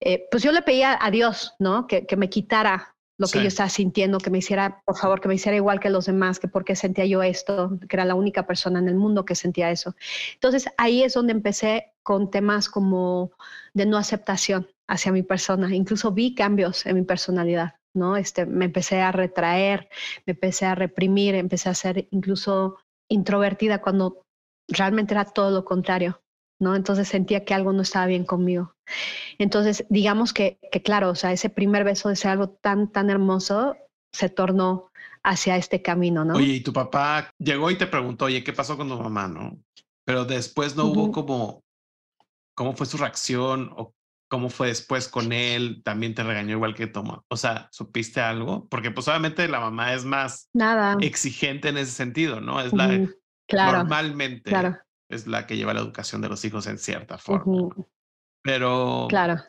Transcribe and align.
eh, 0.00 0.26
pues 0.30 0.42
yo 0.42 0.52
le 0.52 0.62
pedía 0.62 0.98
a 1.00 1.10
Dios, 1.10 1.54
¿no? 1.58 1.86
Que, 1.86 2.06
que 2.06 2.16
me 2.16 2.28
quitara 2.28 2.96
lo 3.18 3.26
que 3.26 3.40
yo 3.42 3.48
estaba 3.48 3.68
sintiendo, 3.68 4.18
que 4.18 4.30
me 4.30 4.38
hiciera, 4.38 4.80
por 4.84 4.96
favor, 4.96 5.20
que 5.20 5.26
me 5.28 5.34
hiciera 5.34 5.56
igual 5.56 5.80
que 5.80 5.90
los 5.90 6.06
demás, 6.06 6.38
que 6.38 6.46
por 6.46 6.64
qué 6.64 6.76
sentía 6.76 7.04
yo 7.04 7.22
esto, 7.22 7.78
que 7.88 7.96
era 7.96 8.04
la 8.04 8.14
única 8.14 8.46
persona 8.46 8.78
en 8.78 8.88
el 8.88 8.94
mundo 8.94 9.24
que 9.24 9.34
sentía 9.34 9.70
eso. 9.72 9.96
Entonces 10.34 10.68
ahí 10.78 11.02
es 11.02 11.14
donde 11.14 11.32
empecé 11.32 11.92
con 12.04 12.30
temas 12.30 12.68
como 12.68 13.32
de 13.74 13.86
no 13.86 13.98
aceptación 13.98 14.68
hacia 14.86 15.10
mi 15.10 15.24
persona. 15.24 15.74
Incluso 15.74 16.12
vi 16.12 16.34
cambios 16.34 16.86
en 16.86 16.94
mi 16.94 17.02
personalidad, 17.02 17.74
¿no? 17.92 18.16
Este, 18.16 18.46
me 18.46 18.66
empecé 18.66 19.00
a 19.00 19.10
retraer, 19.10 19.88
me 20.24 20.32
empecé 20.32 20.66
a 20.66 20.76
reprimir, 20.76 21.34
empecé 21.34 21.68
a 21.68 21.74
ser 21.74 22.06
incluso 22.12 22.78
introvertida 23.10 23.80
cuando 23.80 24.22
realmente 24.68 25.14
era 25.14 25.24
todo 25.24 25.50
lo 25.50 25.64
contrario. 25.64 26.22
¿no? 26.60 26.74
Entonces 26.74 27.08
sentía 27.08 27.44
que 27.44 27.54
algo 27.54 27.72
no 27.72 27.82
estaba 27.82 28.06
bien 28.06 28.24
conmigo. 28.24 28.74
Entonces, 29.38 29.84
digamos 29.88 30.32
que, 30.32 30.58
que 30.72 30.82
claro, 30.82 31.10
o 31.10 31.14
sea, 31.14 31.32
ese 31.32 31.50
primer 31.50 31.84
beso 31.84 32.08
de 32.08 32.16
ser 32.16 32.32
algo 32.32 32.50
tan, 32.50 32.90
tan 32.90 33.10
hermoso 33.10 33.76
se 34.12 34.28
tornó 34.28 34.90
hacia 35.22 35.56
este 35.56 35.82
camino, 35.82 36.24
¿no? 36.24 36.34
Oye, 36.34 36.54
y 36.54 36.60
tu 36.60 36.72
papá 36.72 37.30
llegó 37.38 37.70
y 37.70 37.78
te 37.78 37.86
preguntó, 37.86 38.26
oye, 38.26 38.42
¿qué 38.42 38.52
pasó 38.52 38.76
con 38.76 38.88
tu 38.88 38.98
mamá, 38.98 39.28
no? 39.28 39.58
Pero 40.04 40.24
después 40.24 40.74
no 40.74 40.86
hubo 40.86 41.12
como, 41.12 41.62
¿cómo 42.54 42.74
fue 42.74 42.86
su 42.86 42.96
reacción 42.96 43.70
o 43.76 43.94
cómo 44.28 44.48
fue 44.48 44.68
después 44.68 45.08
con 45.08 45.32
él? 45.32 45.82
También 45.84 46.14
te 46.14 46.22
regañó 46.22 46.56
igual 46.56 46.74
que 46.74 46.86
Toma. 46.86 47.22
O 47.28 47.36
sea, 47.36 47.68
¿supiste 47.72 48.20
algo? 48.20 48.66
Porque 48.68 48.90
pues 48.90 49.06
obviamente 49.08 49.46
la 49.48 49.60
mamá 49.60 49.92
es 49.92 50.04
más 50.04 50.48
Nada. 50.54 50.96
exigente 51.00 51.68
en 51.68 51.76
ese 51.76 51.92
sentido, 51.92 52.40
¿no? 52.40 52.60
Es 52.60 52.72
la, 52.72 53.06
claro, 53.46 53.78
normalmente. 53.78 54.50
Claro 54.50 54.78
es 55.08 55.26
la 55.26 55.46
que 55.46 55.56
lleva 55.56 55.74
la 55.74 55.80
educación 55.80 56.20
de 56.20 56.28
los 56.28 56.44
hijos 56.44 56.66
en 56.66 56.78
cierta 56.78 57.18
forma. 57.18 57.68
Pero. 58.48 59.08
Claro. 59.10 59.42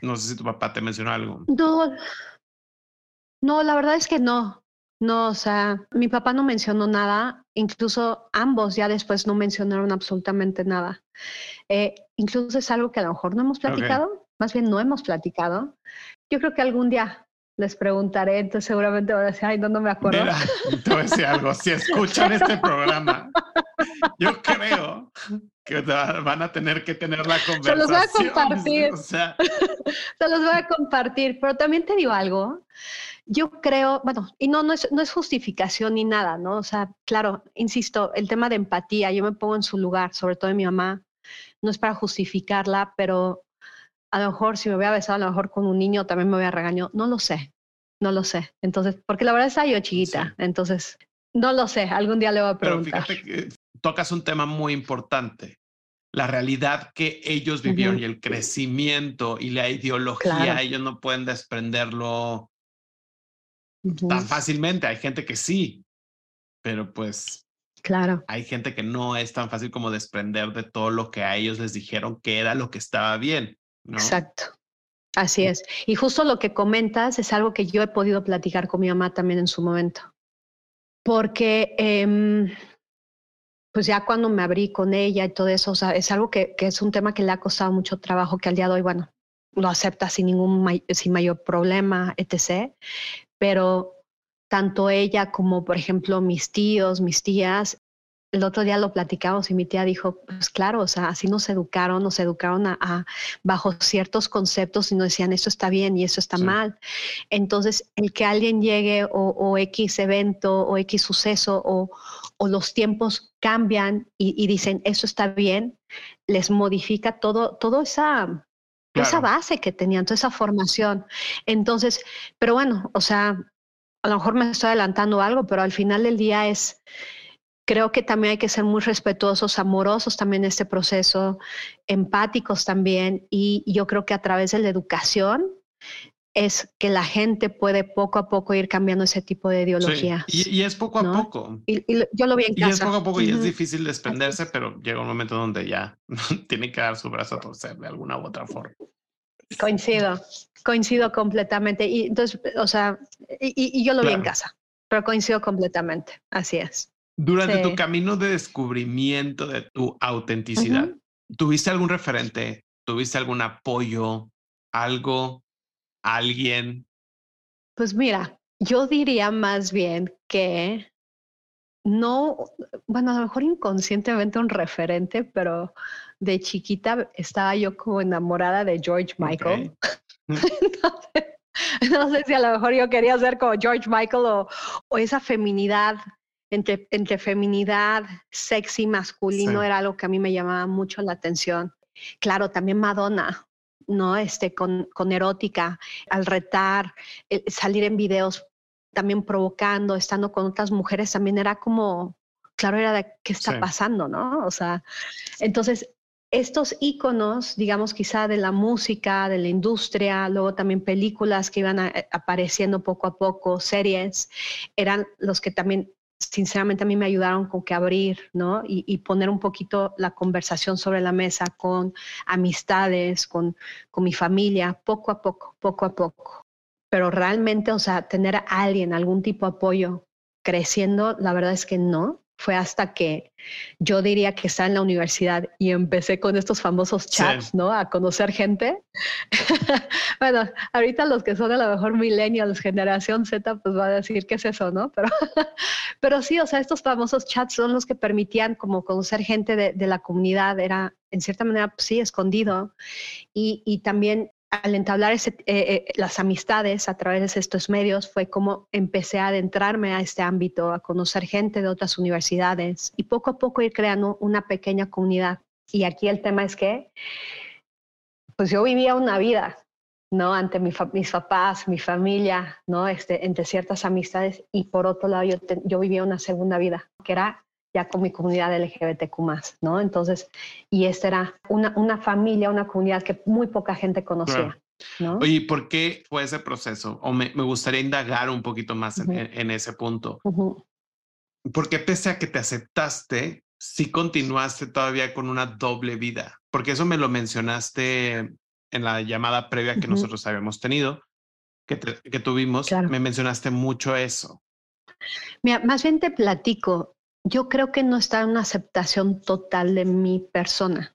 No 0.00 0.16
sé 0.16 0.28
si 0.28 0.36
tu 0.36 0.42
papá 0.42 0.72
te 0.72 0.80
mencionó 0.80 1.10
algo. 1.10 1.44
No, 1.46 1.92
no, 3.42 3.62
la 3.62 3.74
verdad 3.74 3.96
es 3.96 4.06
que 4.06 4.18
no. 4.18 4.62
No, 5.00 5.28
o 5.28 5.34
sea, 5.34 5.86
mi 5.92 6.08
papá 6.08 6.32
no 6.32 6.42
mencionó 6.42 6.86
nada, 6.86 7.44
incluso 7.54 8.30
ambos 8.32 8.76
ya 8.76 8.88
después 8.88 9.26
no 9.26 9.34
mencionaron 9.34 9.92
absolutamente 9.92 10.64
nada. 10.64 11.02
Eh, 11.68 11.94
incluso 12.16 12.58
es 12.58 12.70
algo 12.70 12.90
que 12.90 13.00
a 13.00 13.02
lo 13.02 13.10
mejor 13.10 13.36
no 13.36 13.42
hemos 13.42 13.60
platicado, 13.60 14.26
más 14.40 14.54
bien 14.54 14.70
no 14.70 14.80
hemos 14.80 15.02
platicado. 15.02 15.76
Yo 16.32 16.40
creo 16.40 16.54
que 16.54 16.62
algún 16.62 16.88
día 16.88 17.26
les 17.58 17.76
preguntaré, 17.76 18.38
entonces 18.38 18.64
seguramente 18.64 19.12
van 19.12 19.22
a 19.22 19.26
decir, 19.26 19.44
ay, 19.44 19.58
no, 19.58 19.68
no 19.68 19.80
me 19.80 19.90
acuerdo. 19.90 20.20
Mira, 20.20 20.36
te 20.82 20.90
voy 20.90 21.00
a 21.00 21.02
decir 21.02 21.26
algo, 21.26 21.52
si 21.52 21.70
escuchan 21.72 22.32
este 22.32 22.56
programa, 22.56 23.30
yo 24.18 24.40
creo 24.42 25.12
que 25.68 25.82
van 25.82 26.40
a 26.40 26.50
tener 26.50 26.82
que 26.82 26.94
tener 26.94 27.26
la 27.26 27.38
conversación. 27.44 27.62
Se 27.64 27.76
los 27.76 27.88
voy 27.88 27.96
a 27.96 28.32
compartir. 28.32 28.96
Se 30.18 30.28
los 30.28 30.40
voy 30.40 30.54
a 30.54 30.66
compartir, 30.66 31.38
pero 31.40 31.54
también 31.56 31.84
te 31.84 31.94
digo 31.94 32.12
algo. 32.12 32.66
Yo 33.26 33.50
creo, 33.50 34.00
bueno, 34.04 34.34
y 34.38 34.48
no, 34.48 34.62
no 34.62 34.72
es, 34.72 34.88
no 34.90 35.02
es 35.02 35.12
justificación 35.12 35.94
ni 35.94 36.04
nada, 36.04 36.38
¿no? 36.38 36.56
O 36.56 36.62
sea, 36.62 36.90
claro, 37.04 37.44
insisto, 37.54 38.12
el 38.14 38.26
tema 38.26 38.48
de 38.48 38.56
empatía, 38.56 39.12
yo 39.12 39.22
me 39.22 39.32
pongo 39.32 39.56
en 39.56 39.62
su 39.62 39.76
lugar, 39.76 40.14
sobre 40.14 40.36
todo 40.36 40.48
de 40.48 40.54
mi 40.54 40.64
mamá, 40.64 41.02
no 41.60 41.70
es 41.70 41.76
para 41.76 41.94
justificarla, 41.94 42.94
pero 42.96 43.44
a 44.10 44.20
lo 44.20 44.30
mejor 44.30 44.56
si 44.56 44.70
me 44.70 44.76
voy 44.76 44.86
a 44.86 44.90
besar 44.90 45.16
a 45.16 45.18
lo 45.18 45.26
mejor 45.26 45.50
con 45.50 45.66
un 45.66 45.78
niño 45.78 46.06
también 46.06 46.30
me 46.30 46.38
voy 46.38 46.46
a 46.46 46.50
regañar, 46.50 46.88
no 46.94 47.06
lo 47.06 47.18
sé, 47.18 47.52
no 48.00 48.12
lo 48.12 48.24
sé. 48.24 48.50
Entonces, 48.62 48.96
porque 49.04 49.26
la 49.26 49.32
verdad 49.32 49.48
es 49.48 49.70
yo 49.70 49.80
chiquita, 49.80 50.34
entonces 50.38 50.98
no 51.34 51.52
lo 51.52 51.68
sé, 51.68 51.82
algún 51.82 52.18
día 52.20 52.32
le 52.32 52.40
voy 52.40 52.50
a 52.50 52.58
preguntar. 52.58 53.04
Pero 53.06 53.18
fíjate 53.18 53.22
que 53.22 53.57
tocas 53.80 54.12
un 54.12 54.22
tema 54.22 54.46
muy 54.46 54.72
importante, 54.72 55.58
la 56.12 56.26
realidad 56.26 56.90
que 56.94 57.20
ellos 57.24 57.62
vivieron 57.62 57.98
y 57.98 58.04
el 58.04 58.20
crecimiento 58.20 59.38
y 59.38 59.50
la 59.50 59.68
ideología, 59.68 60.60
ellos 60.62 60.80
no 60.80 61.00
pueden 61.00 61.24
desprenderlo 61.24 62.50
tan 64.08 64.26
fácilmente. 64.26 64.86
Hay 64.86 64.96
gente 64.96 65.24
que 65.24 65.36
sí, 65.36 65.84
pero 66.62 66.92
pues 66.92 67.48
Claro. 67.82 68.24
Hay 68.28 68.44
gente 68.44 68.74
que 68.74 68.82
no 68.82 69.16
es 69.16 69.32
tan 69.32 69.50
fácil 69.50 69.70
como 69.70 69.90
desprender 69.90 70.52
de 70.52 70.62
todo 70.62 70.90
lo 70.90 71.10
que 71.10 71.24
a 71.24 71.36
ellos 71.36 71.58
les 71.58 71.72
dijeron 71.72 72.20
que 72.20 72.38
era 72.38 72.54
lo 72.54 72.70
que 72.70 72.78
estaba 72.78 73.16
bien. 73.16 73.56
Exacto. 73.88 74.44
Así 75.16 75.46
es. 75.46 75.62
Y 75.86 75.94
justo 75.94 76.24
lo 76.24 76.38
que 76.38 76.54
comentas 76.54 77.18
es 77.18 77.32
algo 77.32 77.54
que 77.54 77.66
yo 77.66 77.82
he 77.82 77.88
podido 77.88 78.22
platicar 78.24 78.68
con 78.68 78.80
mi 78.80 78.88
mamá 78.88 79.14
también 79.14 79.40
en 79.40 79.46
su 79.46 79.62
momento. 79.62 80.14
Porque, 81.02 81.74
em, 81.78 82.54
pues 83.78 83.86
ya 83.86 84.04
cuando 84.04 84.28
me 84.28 84.42
abrí 84.42 84.72
con 84.72 84.92
ella 84.92 85.24
y 85.24 85.28
todo 85.28 85.46
eso, 85.46 85.70
o 85.70 85.74
sea, 85.76 85.92
es 85.92 86.10
algo 86.10 86.32
que, 86.32 86.56
que, 86.56 86.66
es 86.66 86.82
un 86.82 86.90
tema 86.90 87.14
que 87.14 87.22
le 87.22 87.30
ha 87.30 87.38
costado 87.38 87.70
mucho 87.70 88.00
trabajo, 88.00 88.36
que 88.36 88.48
al 88.48 88.56
día 88.56 88.66
de 88.66 88.74
hoy, 88.74 88.82
bueno, 88.82 89.08
lo 89.52 89.68
acepta 89.68 90.10
sin 90.10 90.26
ningún 90.26 90.82
sin 90.88 91.12
mayor 91.12 91.44
problema, 91.44 92.12
etc. 92.16 92.72
Pero 93.38 93.94
tanto 94.48 94.90
ella 94.90 95.30
como, 95.30 95.64
por 95.64 95.76
ejemplo, 95.76 96.20
mis 96.20 96.50
tíos, 96.50 97.00
mis 97.00 97.22
tías, 97.22 97.80
el 98.30 98.44
otro 98.44 98.62
día 98.62 98.76
lo 98.76 98.92
platicamos 98.92 99.50
y 99.50 99.54
mi 99.54 99.64
tía 99.64 99.84
dijo, 99.84 100.20
pues 100.26 100.50
claro, 100.50 100.82
o 100.82 100.86
sea, 100.86 101.08
así 101.08 101.28
nos 101.28 101.48
educaron, 101.48 102.02
nos 102.02 102.20
educaron 102.20 102.66
a, 102.66 103.06
bajo 103.42 103.72
ciertos 103.80 104.28
conceptos 104.28 104.92
y 104.92 104.96
nos 104.96 105.06
decían, 105.06 105.32
eso 105.32 105.48
está 105.48 105.70
bien 105.70 105.96
y 105.96 106.04
eso 106.04 106.20
está 106.20 106.36
mal. 106.36 106.78
Entonces, 107.30 107.90
el 107.96 108.12
que 108.12 108.26
alguien 108.26 108.60
llegue 108.60 109.06
o, 109.10 109.56
X 109.56 109.98
evento 109.98 110.66
o 110.66 110.76
X 110.76 111.00
suceso 111.02 111.62
o, 111.64 111.90
los 112.46 112.74
tiempos 112.74 113.34
cambian 113.40 114.08
y, 114.16 114.46
dicen, 114.46 114.80
eso 114.84 115.06
está 115.06 115.28
bien, 115.28 115.78
les 116.28 116.50
modifica 116.50 117.18
todo, 117.18 117.56
toda 117.56 117.82
esa, 117.82 118.46
esa 118.94 119.18
base 119.20 119.58
que 119.58 119.72
tenían, 119.72 120.04
toda 120.04 120.14
esa 120.14 120.30
formación. 120.30 121.04
Entonces, 121.46 122.04
pero 122.38 122.54
bueno, 122.54 122.90
o 122.94 123.00
sea, 123.00 123.36
a 124.04 124.08
lo 124.08 124.16
mejor 124.16 124.34
me 124.34 124.50
estoy 124.50 124.68
adelantando 124.68 125.20
algo, 125.20 125.46
pero 125.46 125.62
al 125.62 125.72
final 125.72 126.04
del 126.04 126.16
día 126.16 126.46
es 126.46 126.82
creo 127.68 127.92
que 127.92 128.02
también 128.02 128.30
hay 128.32 128.38
que 128.38 128.48
ser 128.48 128.64
muy 128.64 128.80
respetuosos, 128.80 129.58
amorosos 129.58 130.16
también 130.16 130.44
en 130.44 130.48
este 130.48 130.64
proceso, 130.64 131.38
empáticos 131.86 132.64
también. 132.64 133.26
Y 133.28 133.62
yo 133.66 133.86
creo 133.86 134.06
que 134.06 134.14
a 134.14 134.22
través 134.22 134.52
de 134.52 134.60
la 134.60 134.70
educación 134.70 135.52
es 136.46 136.72
que 136.78 136.88
la 136.88 137.04
gente 137.04 137.50
puede 137.50 137.82
poco 137.82 138.20
a 138.20 138.28
poco 138.28 138.54
ir 138.54 138.68
cambiando 138.68 139.04
ese 139.04 139.22
tipo 139.22 139.48
de 139.48 139.62
ideología. 139.62 140.24
Y, 140.28 140.62
es 140.62 140.76
poco 140.76 141.00
a 141.00 141.12
poco. 141.12 141.60
Y, 141.66 141.84
yo 142.12 142.26
lo 142.26 142.36
vi 142.36 142.44
en 142.44 142.54
casa. 142.54 142.68
Y 142.68 142.70
es 142.70 142.80
poco 142.80 142.96
a 142.96 143.04
poco 143.04 143.20
y 143.20 143.30
es 143.30 143.42
difícil 143.42 143.82
desprenderse, 143.82 144.46
pero 144.46 144.80
llega 144.80 145.00
un 145.00 145.08
momento 145.08 145.34
donde 145.34 145.68
ya 145.68 145.98
tiene 146.48 146.70
que 146.70 146.80
dar 146.80 146.96
su 146.96 147.10
brazo 147.10 147.34
a 147.34 147.40
torcer 147.40 147.76
de 147.76 147.88
alguna 147.88 148.16
u 148.18 148.26
otra 148.26 148.46
forma. 148.46 148.72
Coincido, 149.58 150.20
coincido 150.64 151.10
completamente. 151.10 151.88
Y 151.88 152.06
entonces, 152.06 152.40
o 152.56 152.68
sea, 152.68 153.00
y, 153.40 153.84
yo 153.84 153.94
lo 153.94 154.02
vi 154.02 154.12
en 154.12 154.22
casa, 154.22 154.56
pero 154.88 155.02
coincido 155.02 155.40
completamente. 155.40 156.22
Así 156.30 156.58
es. 156.58 156.92
Durante 157.16 157.58
tu 157.58 157.74
camino 157.74 158.16
de 158.16 158.30
descubrimiento 158.30 159.48
de 159.48 159.62
tu 159.62 159.96
autenticidad, 160.00 160.90
¿tuviste 161.36 161.70
algún 161.70 161.88
referente? 161.88 162.64
¿Tuviste 162.84 163.18
algún 163.18 163.42
apoyo? 163.42 164.30
¿Algo? 164.72 165.42
¿Alguien? 166.16 166.86
Pues 167.76 167.94
mira, 167.94 168.40
yo 168.58 168.86
diría 168.86 169.30
más 169.30 169.72
bien 169.72 170.14
que 170.26 170.90
no, 171.84 172.46
bueno, 172.86 173.10
a 173.10 173.14
lo 173.14 173.20
mejor 173.22 173.42
inconscientemente 173.42 174.38
un 174.38 174.48
referente, 174.48 175.24
pero 175.24 175.74
de 176.18 176.40
chiquita 176.40 177.10
estaba 177.14 177.54
yo 177.56 177.76
como 177.76 178.00
enamorada 178.00 178.64
de 178.64 178.80
George 178.82 179.14
Michael. 179.18 179.76
no, 181.90 182.10
sé, 182.10 182.22
si 182.26 182.34
a 182.34 182.40
lo 182.40 182.52
mejor 182.52 182.74
yo 182.74 182.88
quería 182.88 183.18
ser 183.18 183.38
como 183.38 183.52
George 183.60 183.88
Michael 183.88 184.24
o, 184.26 184.48
o 184.88 184.98
esa 184.98 185.20
feminidad 185.20 185.96
entre, 186.50 186.88
entre 186.90 187.18
feminidad, 187.18 188.04
sexy, 188.30 188.86
masculino, 188.86 189.62
era 189.62 189.78
algo 189.78 189.96
que 189.96 190.06
a 190.06 190.08
mí 190.08 190.18
me 190.18 190.32
llamaba 190.32 190.66
mucho 190.66 191.02
la 191.02 191.12
atención. 191.12 191.74
Claro, 192.20 192.50
también 192.50 192.78
Madonna, 192.78 193.47
¿no? 193.88 194.16
Este, 194.16 194.54
con, 194.54 194.88
con 194.94 195.10
erótica, 195.12 195.80
al 196.10 196.26
retar, 196.26 196.94
salir 197.48 197.84
en 197.84 197.96
videos 197.96 198.46
también 198.92 199.22
provocando, 199.22 199.94
estando 199.94 200.32
con 200.32 200.46
otras 200.46 200.70
mujeres, 200.70 201.12
también 201.12 201.38
era 201.38 201.56
como, 201.56 202.16
claro, 202.56 202.78
era 202.78 202.92
de 202.92 203.06
qué 203.22 203.32
está 203.32 203.60
pasando, 203.60 204.08
¿no? 204.08 204.44
O 204.46 204.50
sea, 204.50 204.82
entonces, 205.40 205.90
estos 206.30 206.76
íconos, 206.80 207.56
digamos, 207.56 207.94
quizá 207.94 208.28
de 208.28 208.36
la 208.36 208.52
música, 208.52 209.28
de 209.28 209.38
la 209.38 209.48
industria, 209.48 210.28
luego 210.28 210.54
también 210.54 210.82
películas 210.82 211.50
que 211.50 211.60
iban 211.60 211.78
apareciendo 212.10 212.82
poco 212.82 213.06
a 213.06 213.16
poco, 213.16 213.60
series, 213.60 214.28
eran 214.76 215.06
los 215.18 215.40
que 215.40 215.50
también 215.50 215.92
sinceramente 216.18 216.84
a 216.84 216.86
mí 216.86 216.96
me 216.96 217.06
ayudaron 217.06 217.46
con 217.46 217.62
que 217.62 217.74
abrir, 217.74 218.18
¿no? 218.32 218.62
Y, 218.66 218.98
poner 218.98 219.30
un 219.30 219.38
poquito 219.38 219.94
la 219.98 220.10
conversación 220.12 220.76
sobre 220.76 221.00
la 221.00 221.12
mesa 221.12 221.44
con 221.56 221.94
amistades, 222.26 223.26
con, 223.26 223.56
con 223.90 224.04
mi 224.04 224.12
familia, 224.12 224.80
poco 224.84 225.10
a 225.10 225.22
poco, 225.22 225.56
poco 225.60 225.84
a 225.84 225.94
poco. 225.94 226.42
Pero 226.90 227.10
realmente, 227.10 227.72
o 227.72 227.78
sea, 227.78 228.08
tener 228.08 228.36
a 228.36 228.44
alguien, 228.48 228.92
algún 228.94 229.22
tipo 229.22 229.46
de 229.46 229.56
apoyo 229.56 230.04
creciendo, 230.44 231.16
la 231.18 231.32
verdad 231.32 231.52
es 231.52 231.66
que 231.66 231.78
no 231.78 232.22
fue 232.38 232.54
hasta 232.54 232.94
que 232.94 233.32
yo 233.80 234.00
diría 234.00 234.36
que 234.36 234.46
estaba 234.46 234.68
en 234.68 234.74
la 234.74 234.82
universidad 234.82 235.48
y 235.58 235.72
empecé 235.72 236.20
con 236.20 236.36
estos 236.36 236.60
famosos 236.60 237.06
chats, 237.06 237.52
¿no? 237.52 237.72
A 237.72 237.90
conocer 237.90 238.30
gente. 238.30 238.80
bueno, 240.20 240.48
ahorita 240.72 241.04
los 241.04 241.24
que 241.24 241.34
son 241.34 241.50
a 241.50 241.56
lo 241.56 241.68
mejor 241.68 241.98
millennials, 241.98 242.60
generación 242.60 243.26
Z, 243.26 243.56
pues 243.56 243.76
va 243.76 243.86
a 243.86 243.90
decir 243.90 244.24
qué 244.26 244.36
es 244.36 244.44
eso, 244.44 244.70
¿no? 244.70 244.92
Pero, 244.92 245.08
pero 246.00 246.22
sí, 246.22 246.38
o 246.38 246.46
sea, 246.46 246.60
estos 246.60 246.80
famosos 246.80 247.26
chats 247.26 247.54
son 247.54 247.72
los 247.72 247.86
que 247.86 247.96
permitían 247.96 248.54
como 248.54 248.84
conocer 248.84 249.20
gente 249.22 249.56
de, 249.56 249.72
de 249.72 249.86
la 249.88 249.98
comunidad, 249.98 250.60
era 250.60 250.94
en 251.10 251.20
cierta 251.20 251.44
manera, 251.44 251.74
pues, 251.74 251.88
sí, 251.88 251.98
escondido. 251.98 252.72
Y, 253.34 253.64
y 253.66 253.78
también 253.78 254.30
al 254.50 254.74
entablar 254.74 255.12
eh, 255.12 255.20
eh, 255.46 255.84
las 255.96 256.18
amistades 256.18 256.88
a 256.88 256.96
través 256.96 257.34
de 257.34 257.40
estos 257.40 257.68
medios 257.68 258.10
fue 258.10 258.30
como 258.30 258.68
empecé 258.72 259.18
a 259.18 259.28
adentrarme 259.28 259.94
a 259.94 260.00
este 260.00 260.22
ámbito, 260.22 260.72
a 260.72 260.80
conocer 260.80 261.24
gente 261.24 261.60
de 261.60 261.68
otras 261.68 261.98
universidades 261.98 262.92
y 262.96 263.04
poco 263.04 263.30
a 263.30 263.38
poco 263.38 263.62
ir 263.62 263.72
creando 263.72 264.16
una 264.20 264.46
pequeña 264.46 264.88
comunidad. 264.88 265.40
Y 265.70 265.84
aquí 265.84 266.08
el 266.08 266.22
tema 266.22 266.44
es 266.44 266.56
que, 266.56 266.90
pues 268.36 268.50
yo 268.50 268.62
vivía 268.62 268.94
una 268.94 269.18
vida, 269.18 269.58
¿no? 270.10 270.32
Ante 270.32 270.60
mis 270.60 271.10
papás, 271.10 271.68
mi 271.68 271.78
familia, 271.78 272.62
¿no? 272.66 272.88
Este, 272.88 273.26
entre 273.26 273.44
ciertas 273.44 273.84
amistades 273.84 274.44
y 274.50 274.64
por 274.64 274.86
otro 274.86 275.08
lado 275.08 275.24
yo, 275.24 275.36
yo 275.64 275.78
vivía 275.78 276.02
una 276.02 276.18
segunda 276.18 276.56
vida, 276.56 276.90
que 277.04 277.12
era 277.12 277.44
ya 277.74 277.88
con 277.88 278.02
mi 278.02 278.10
comunidad 278.10 278.56
LGBTQ 278.56 279.18
¿no? 279.60 279.80
Entonces, 279.80 280.28
y 280.70 280.86
esta 280.86 281.08
era 281.08 281.40
una, 281.48 281.72
una 281.76 281.98
familia, 281.98 282.50
una 282.50 282.66
comunidad 282.66 283.02
que 283.02 283.22
muy 283.26 283.46
poca 283.48 283.74
gente 283.74 284.04
conocía. 284.04 284.58
¿no? 284.98 285.18
Oye, 285.18 285.42
¿por 285.42 285.68
qué 285.68 286.04
fue 286.08 286.22
ese 286.22 286.38
proceso? 286.38 286.98
O 287.02 287.12
me, 287.12 287.32
me 287.34 287.42
gustaría 287.42 287.80
indagar 287.80 288.30
un 288.30 288.42
poquito 288.42 288.74
más 288.74 288.98
en, 288.98 289.12
en, 289.12 289.50
ese 289.50 289.72
punto. 289.72 290.20
Porque 291.52 291.78
pese 291.78 292.10
a 292.10 292.18
que 292.18 292.26
te 292.26 292.38
aceptaste, 292.38 293.44
sí 293.58 293.90
continuaste 293.90 294.66
todavía 294.66 295.12
con 295.14 295.28
una 295.28 295.46
doble 295.46 295.96
vida, 295.96 296.38
porque 296.50 296.72
eso 296.72 296.84
me 296.84 296.96
lo 296.96 297.08
mencionaste 297.08 298.30
en 298.70 298.84
la 298.84 299.00
llamada 299.02 299.48
previa 299.50 299.80
que 299.80 299.88
nosotros 299.88 300.26
habíamos 300.26 300.60
tenido, 300.60 301.02
que, 301.66 301.78
que 301.78 302.20
tuvimos, 302.20 302.70
me 302.88 303.00
mencionaste 303.00 303.50
mucho 303.50 303.96
eso. 303.96 304.42
Mira, 305.42 305.60
más 305.60 305.82
bien 305.82 306.00
te 306.00 306.10
platico, 306.10 306.96
yo 307.24 307.48
creo 307.48 307.72
que 307.72 307.82
no 307.82 307.96
está 307.96 308.22
en 308.22 308.30
una 308.30 308.40
aceptación 308.40 309.20
total 309.20 309.74
de 309.74 309.84
mi 309.84 310.20
persona, 310.32 310.94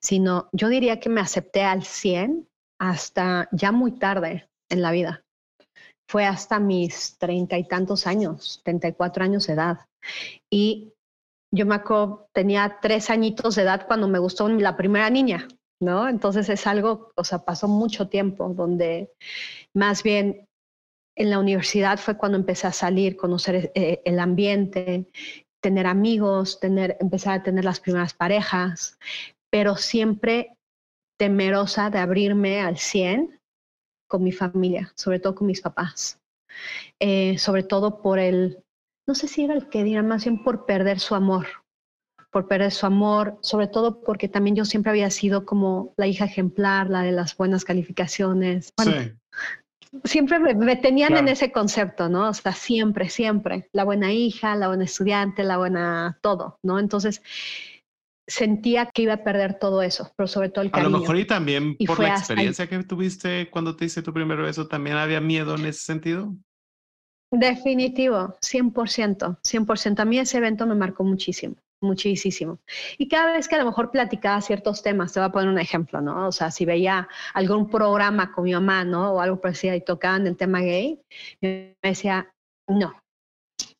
sino 0.00 0.48
yo 0.52 0.68
diría 0.68 1.00
que 1.00 1.08
me 1.08 1.20
acepté 1.20 1.62
al 1.62 1.84
100 1.84 2.48
hasta 2.80 3.48
ya 3.52 3.72
muy 3.72 3.92
tarde 3.92 4.48
en 4.70 4.82
la 4.82 4.90
vida. 4.90 5.22
Fue 6.08 6.26
hasta 6.26 6.58
mis 6.58 7.18
treinta 7.18 7.56
y 7.56 7.68
tantos 7.68 8.06
años, 8.06 8.60
treinta 8.64 8.88
y 8.88 8.94
cuatro 8.94 9.22
años 9.22 9.46
de 9.46 9.52
edad. 9.52 9.86
Y 10.50 10.92
yo 11.52 11.66
me 11.66 11.80
tenía 12.32 12.78
tres 12.80 13.10
añitos 13.10 13.56
de 13.56 13.62
edad 13.62 13.86
cuando 13.86 14.08
me 14.08 14.18
gustó 14.18 14.48
la 14.48 14.76
primera 14.76 15.10
niña, 15.10 15.48
¿no? 15.80 16.08
Entonces 16.08 16.48
es 16.48 16.66
algo, 16.66 17.12
o 17.16 17.24
sea, 17.24 17.44
pasó 17.44 17.68
mucho 17.68 18.08
tiempo 18.08 18.48
donde 18.48 19.12
más 19.74 20.02
bien 20.02 20.46
en 21.16 21.30
la 21.30 21.38
universidad 21.38 21.98
fue 21.98 22.16
cuando 22.16 22.38
empecé 22.38 22.66
a 22.66 22.72
salir, 22.72 23.16
conocer 23.16 23.72
eh, 23.74 24.00
el 24.04 24.18
ambiente, 24.20 25.06
tener 25.60 25.86
amigos, 25.86 26.60
tener, 26.60 26.96
empezar 27.00 27.40
a 27.40 27.42
tener 27.42 27.64
las 27.64 27.80
primeras 27.80 28.14
parejas, 28.14 28.98
pero 29.50 29.76
siempre 29.76 30.56
temerosa 31.18 31.90
de 31.90 31.98
abrirme 31.98 32.60
al 32.60 32.78
100 32.78 33.40
con 34.08 34.22
mi 34.22 34.32
familia, 34.32 34.92
sobre 34.96 35.20
todo 35.20 35.34
con 35.34 35.46
mis 35.46 35.60
papás. 35.60 36.18
Eh, 36.98 37.38
sobre 37.38 37.62
todo 37.62 38.02
por 38.02 38.18
el, 38.18 38.64
no 39.06 39.14
sé 39.14 39.28
si 39.28 39.44
era 39.44 39.54
el 39.54 39.68
que 39.68 39.84
diría, 39.84 40.02
más 40.02 40.24
bien 40.24 40.42
por 40.42 40.66
perder 40.66 40.98
su 40.98 41.14
amor, 41.14 41.46
por 42.30 42.48
perder 42.48 42.72
su 42.72 42.86
amor, 42.86 43.38
sobre 43.40 43.68
todo 43.68 44.02
porque 44.02 44.28
también 44.28 44.56
yo 44.56 44.64
siempre 44.64 44.90
había 44.90 45.10
sido 45.10 45.44
como 45.44 45.94
la 45.96 46.06
hija 46.06 46.24
ejemplar, 46.24 46.90
la 46.90 47.02
de 47.02 47.12
las 47.12 47.36
buenas 47.36 47.64
calificaciones. 47.64 48.72
sí. 48.78 49.12
Siempre 50.04 50.38
me, 50.38 50.76
tenían 50.76 51.16
en 51.16 51.28
ese 51.28 51.50
concepto, 51.50 52.08
¿no? 52.08 52.28
O 52.28 52.34
sea, 52.34 52.52
siempre, 52.52 53.08
siempre, 53.08 53.68
la 53.72 53.84
buena 53.84 54.12
hija, 54.12 54.54
la 54.54 54.68
buena 54.68 54.84
estudiante, 54.84 55.42
la 55.42 55.56
buena 55.56 56.18
todo, 56.22 56.58
¿no? 56.62 56.78
Entonces, 56.78 57.22
sentía 58.30 58.86
que 58.86 59.02
iba 59.02 59.14
a 59.14 59.24
perder 59.24 59.58
todo 59.58 59.82
eso, 59.82 60.12
pero 60.16 60.28
sobre 60.28 60.48
todo 60.48 60.64
el 60.64 60.70
cariño. 60.70 60.88
A 60.88 60.90
lo 60.90 61.00
mejor 61.00 61.18
y 61.18 61.26
también 61.26 61.76
por 61.86 61.98
la 61.98 62.10
experiencia 62.10 62.68
que 62.68 62.84
tuviste 62.84 63.50
cuando 63.50 63.74
te 63.74 63.86
hice 63.86 64.02
tu 64.02 64.12
primer 64.12 64.38
beso, 64.38 64.68
¿también 64.68 64.96
había 64.96 65.20
miedo 65.20 65.56
en 65.56 65.66
ese 65.66 65.80
sentido? 65.80 66.34
Definitivo, 67.32 68.36
100%, 68.40 69.38
100%. 69.42 70.00
A 70.00 70.04
mí 70.04 70.18
ese 70.18 70.38
evento 70.38 70.66
me 70.66 70.74
marcó 70.74 71.04
muchísimo, 71.04 71.56
muchísimo. 71.80 72.58
Y 72.98 73.08
cada 73.08 73.32
vez 73.32 73.48
que 73.48 73.54
a 73.54 73.58
lo 73.58 73.64
mejor 73.64 73.90
platicaba 73.90 74.40
ciertos 74.40 74.82
temas, 74.82 75.12
te 75.12 75.20
voy 75.20 75.28
a 75.28 75.32
poner 75.32 75.48
un 75.48 75.58
ejemplo, 75.58 76.00
¿no? 76.00 76.28
O 76.28 76.32
sea, 76.32 76.50
si 76.50 76.64
veía 76.64 77.08
algún 77.34 77.68
programa 77.70 78.32
con 78.32 78.44
mi 78.44 78.52
mamá, 78.52 78.84
¿no? 78.84 79.12
O 79.14 79.20
algo 79.20 79.40
parecido 79.40 79.74
y 79.74 79.80
tocaban 79.80 80.26
el 80.26 80.36
tema 80.36 80.60
gay, 80.60 81.00
me 81.40 81.76
decía, 81.82 82.32
no. 82.68 82.94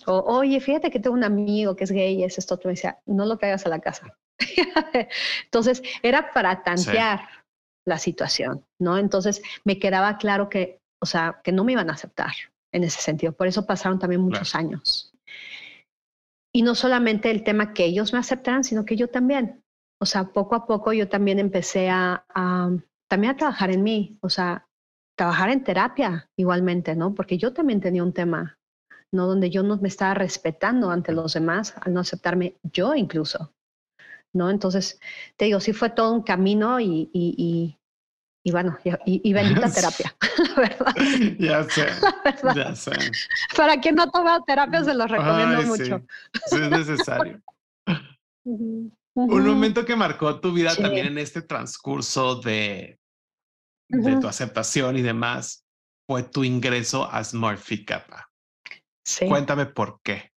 O, 0.06 0.18
oye, 0.38 0.60
fíjate 0.60 0.90
que 0.90 1.00
tengo 1.00 1.14
un 1.14 1.24
amigo 1.24 1.76
que 1.76 1.84
es 1.84 1.92
gay 1.92 2.20
y 2.20 2.24
es 2.24 2.38
esto, 2.38 2.56
tú 2.56 2.68
me 2.68 2.74
decía, 2.74 2.98
no 3.06 3.26
lo 3.26 3.36
traigas 3.36 3.66
a 3.66 3.68
la 3.68 3.80
casa. 3.80 4.16
Entonces, 5.44 5.82
era 6.02 6.32
para 6.32 6.62
tantear 6.62 7.20
la 7.86 7.98
situación, 7.98 8.64
¿no? 8.78 8.98
Entonces, 8.98 9.42
me 9.64 9.78
quedaba 9.78 10.16
claro 10.18 10.48
que, 10.48 10.80
o 11.02 11.06
sea, 11.06 11.40
que 11.44 11.52
no 11.52 11.64
me 11.64 11.72
iban 11.72 11.90
a 11.90 11.94
aceptar 11.94 12.32
en 12.72 12.84
ese 12.84 13.00
sentido. 13.00 13.32
Por 13.32 13.46
eso 13.46 13.66
pasaron 13.66 13.98
también 13.98 14.20
muchos 14.20 14.54
años. 14.54 15.09
Y 16.52 16.62
no 16.62 16.74
solamente 16.74 17.30
el 17.30 17.44
tema 17.44 17.72
que 17.72 17.84
ellos 17.84 18.12
me 18.12 18.18
aceptaran, 18.18 18.64
sino 18.64 18.84
que 18.84 18.96
yo 18.96 19.08
también. 19.08 19.62
O 20.00 20.06
sea, 20.06 20.32
poco 20.32 20.54
a 20.54 20.66
poco 20.66 20.92
yo 20.92 21.08
también 21.08 21.38
empecé 21.38 21.90
a, 21.90 22.24
también 23.08 23.32
a 23.32 23.36
trabajar 23.36 23.70
en 23.70 23.82
mí, 23.82 24.18
o 24.22 24.30
sea, 24.30 24.66
trabajar 25.16 25.50
en 25.50 25.62
terapia 25.62 26.30
igualmente, 26.36 26.96
¿no? 26.96 27.14
Porque 27.14 27.36
yo 27.36 27.52
también 27.52 27.80
tenía 27.80 28.02
un 28.02 28.14
tema, 28.14 28.58
¿no? 29.12 29.26
Donde 29.26 29.50
yo 29.50 29.62
no 29.62 29.76
me 29.76 29.88
estaba 29.88 30.14
respetando 30.14 30.90
ante 30.90 31.12
los 31.12 31.34
demás, 31.34 31.74
al 31.80 31.92
no 31.92 32.00
aceptarme 32.00 32.56
yo 32.62 32.94
incluso. 32.94 33.52
¿no? 34.32 34.50
Entonces, 34.50 35.00
te 35.36 35.46
digo, 35.46 35.60
sí 35.60 35.72
fue 35.72 35.90
todo 35.90 36.12
un 36.12 36.22
camino 36.22 36.80
y, 36.80 37.78
bueno, 38.44 38.78
y, 39.04 39.32
bendita 39.32 39.70
terapia, 39.72 40.14
la 40.56 40.60
verdad. 40.60 40.94
Ya 41.38 41.64
sé, 41.64 41.86
ya 42.54 42.74
sé. 42.74 42.92
Para 43.56 43.80
quien 43.80 43.94
no 43.94 44.10
toma 44.10 44.42
terapia, 44.46 44.82
se 44.84 44.94
los 44.94 45.10
recomiendo 45.10 45.62
mucho. 45.62 46.02
Sí. 46.46 46.56
es 46.56 46.70
necesario. 46.70 47.40
Un 48.44 49.46
momento 49.46 49.84
que 49.84 49.96
marcó 49.96 50.40
tu 50.40 50.52
vida 50.52 50.74
también 50.74 51.06
en 51.06 51.18
este 51.18 51.42
transcurso 51.42 52.36
de, 52.36 52.98
de 53.88 54.16
tu 54.20 54.26
aceptación 54.26 54.96
y 54.96 55.02
demás 55.02 55.66
fue 56.06 56.22
tu 56.22 56.42
ingreso 56.42 57.08
a 57.10 57.22
SmartFit 57.22 57.86
Kappa. 57.86 58.30
Sí. 59.04 59.28
Cuéntame 59.28 59.66
por 59.66 60.00
qué. 60.02 60.32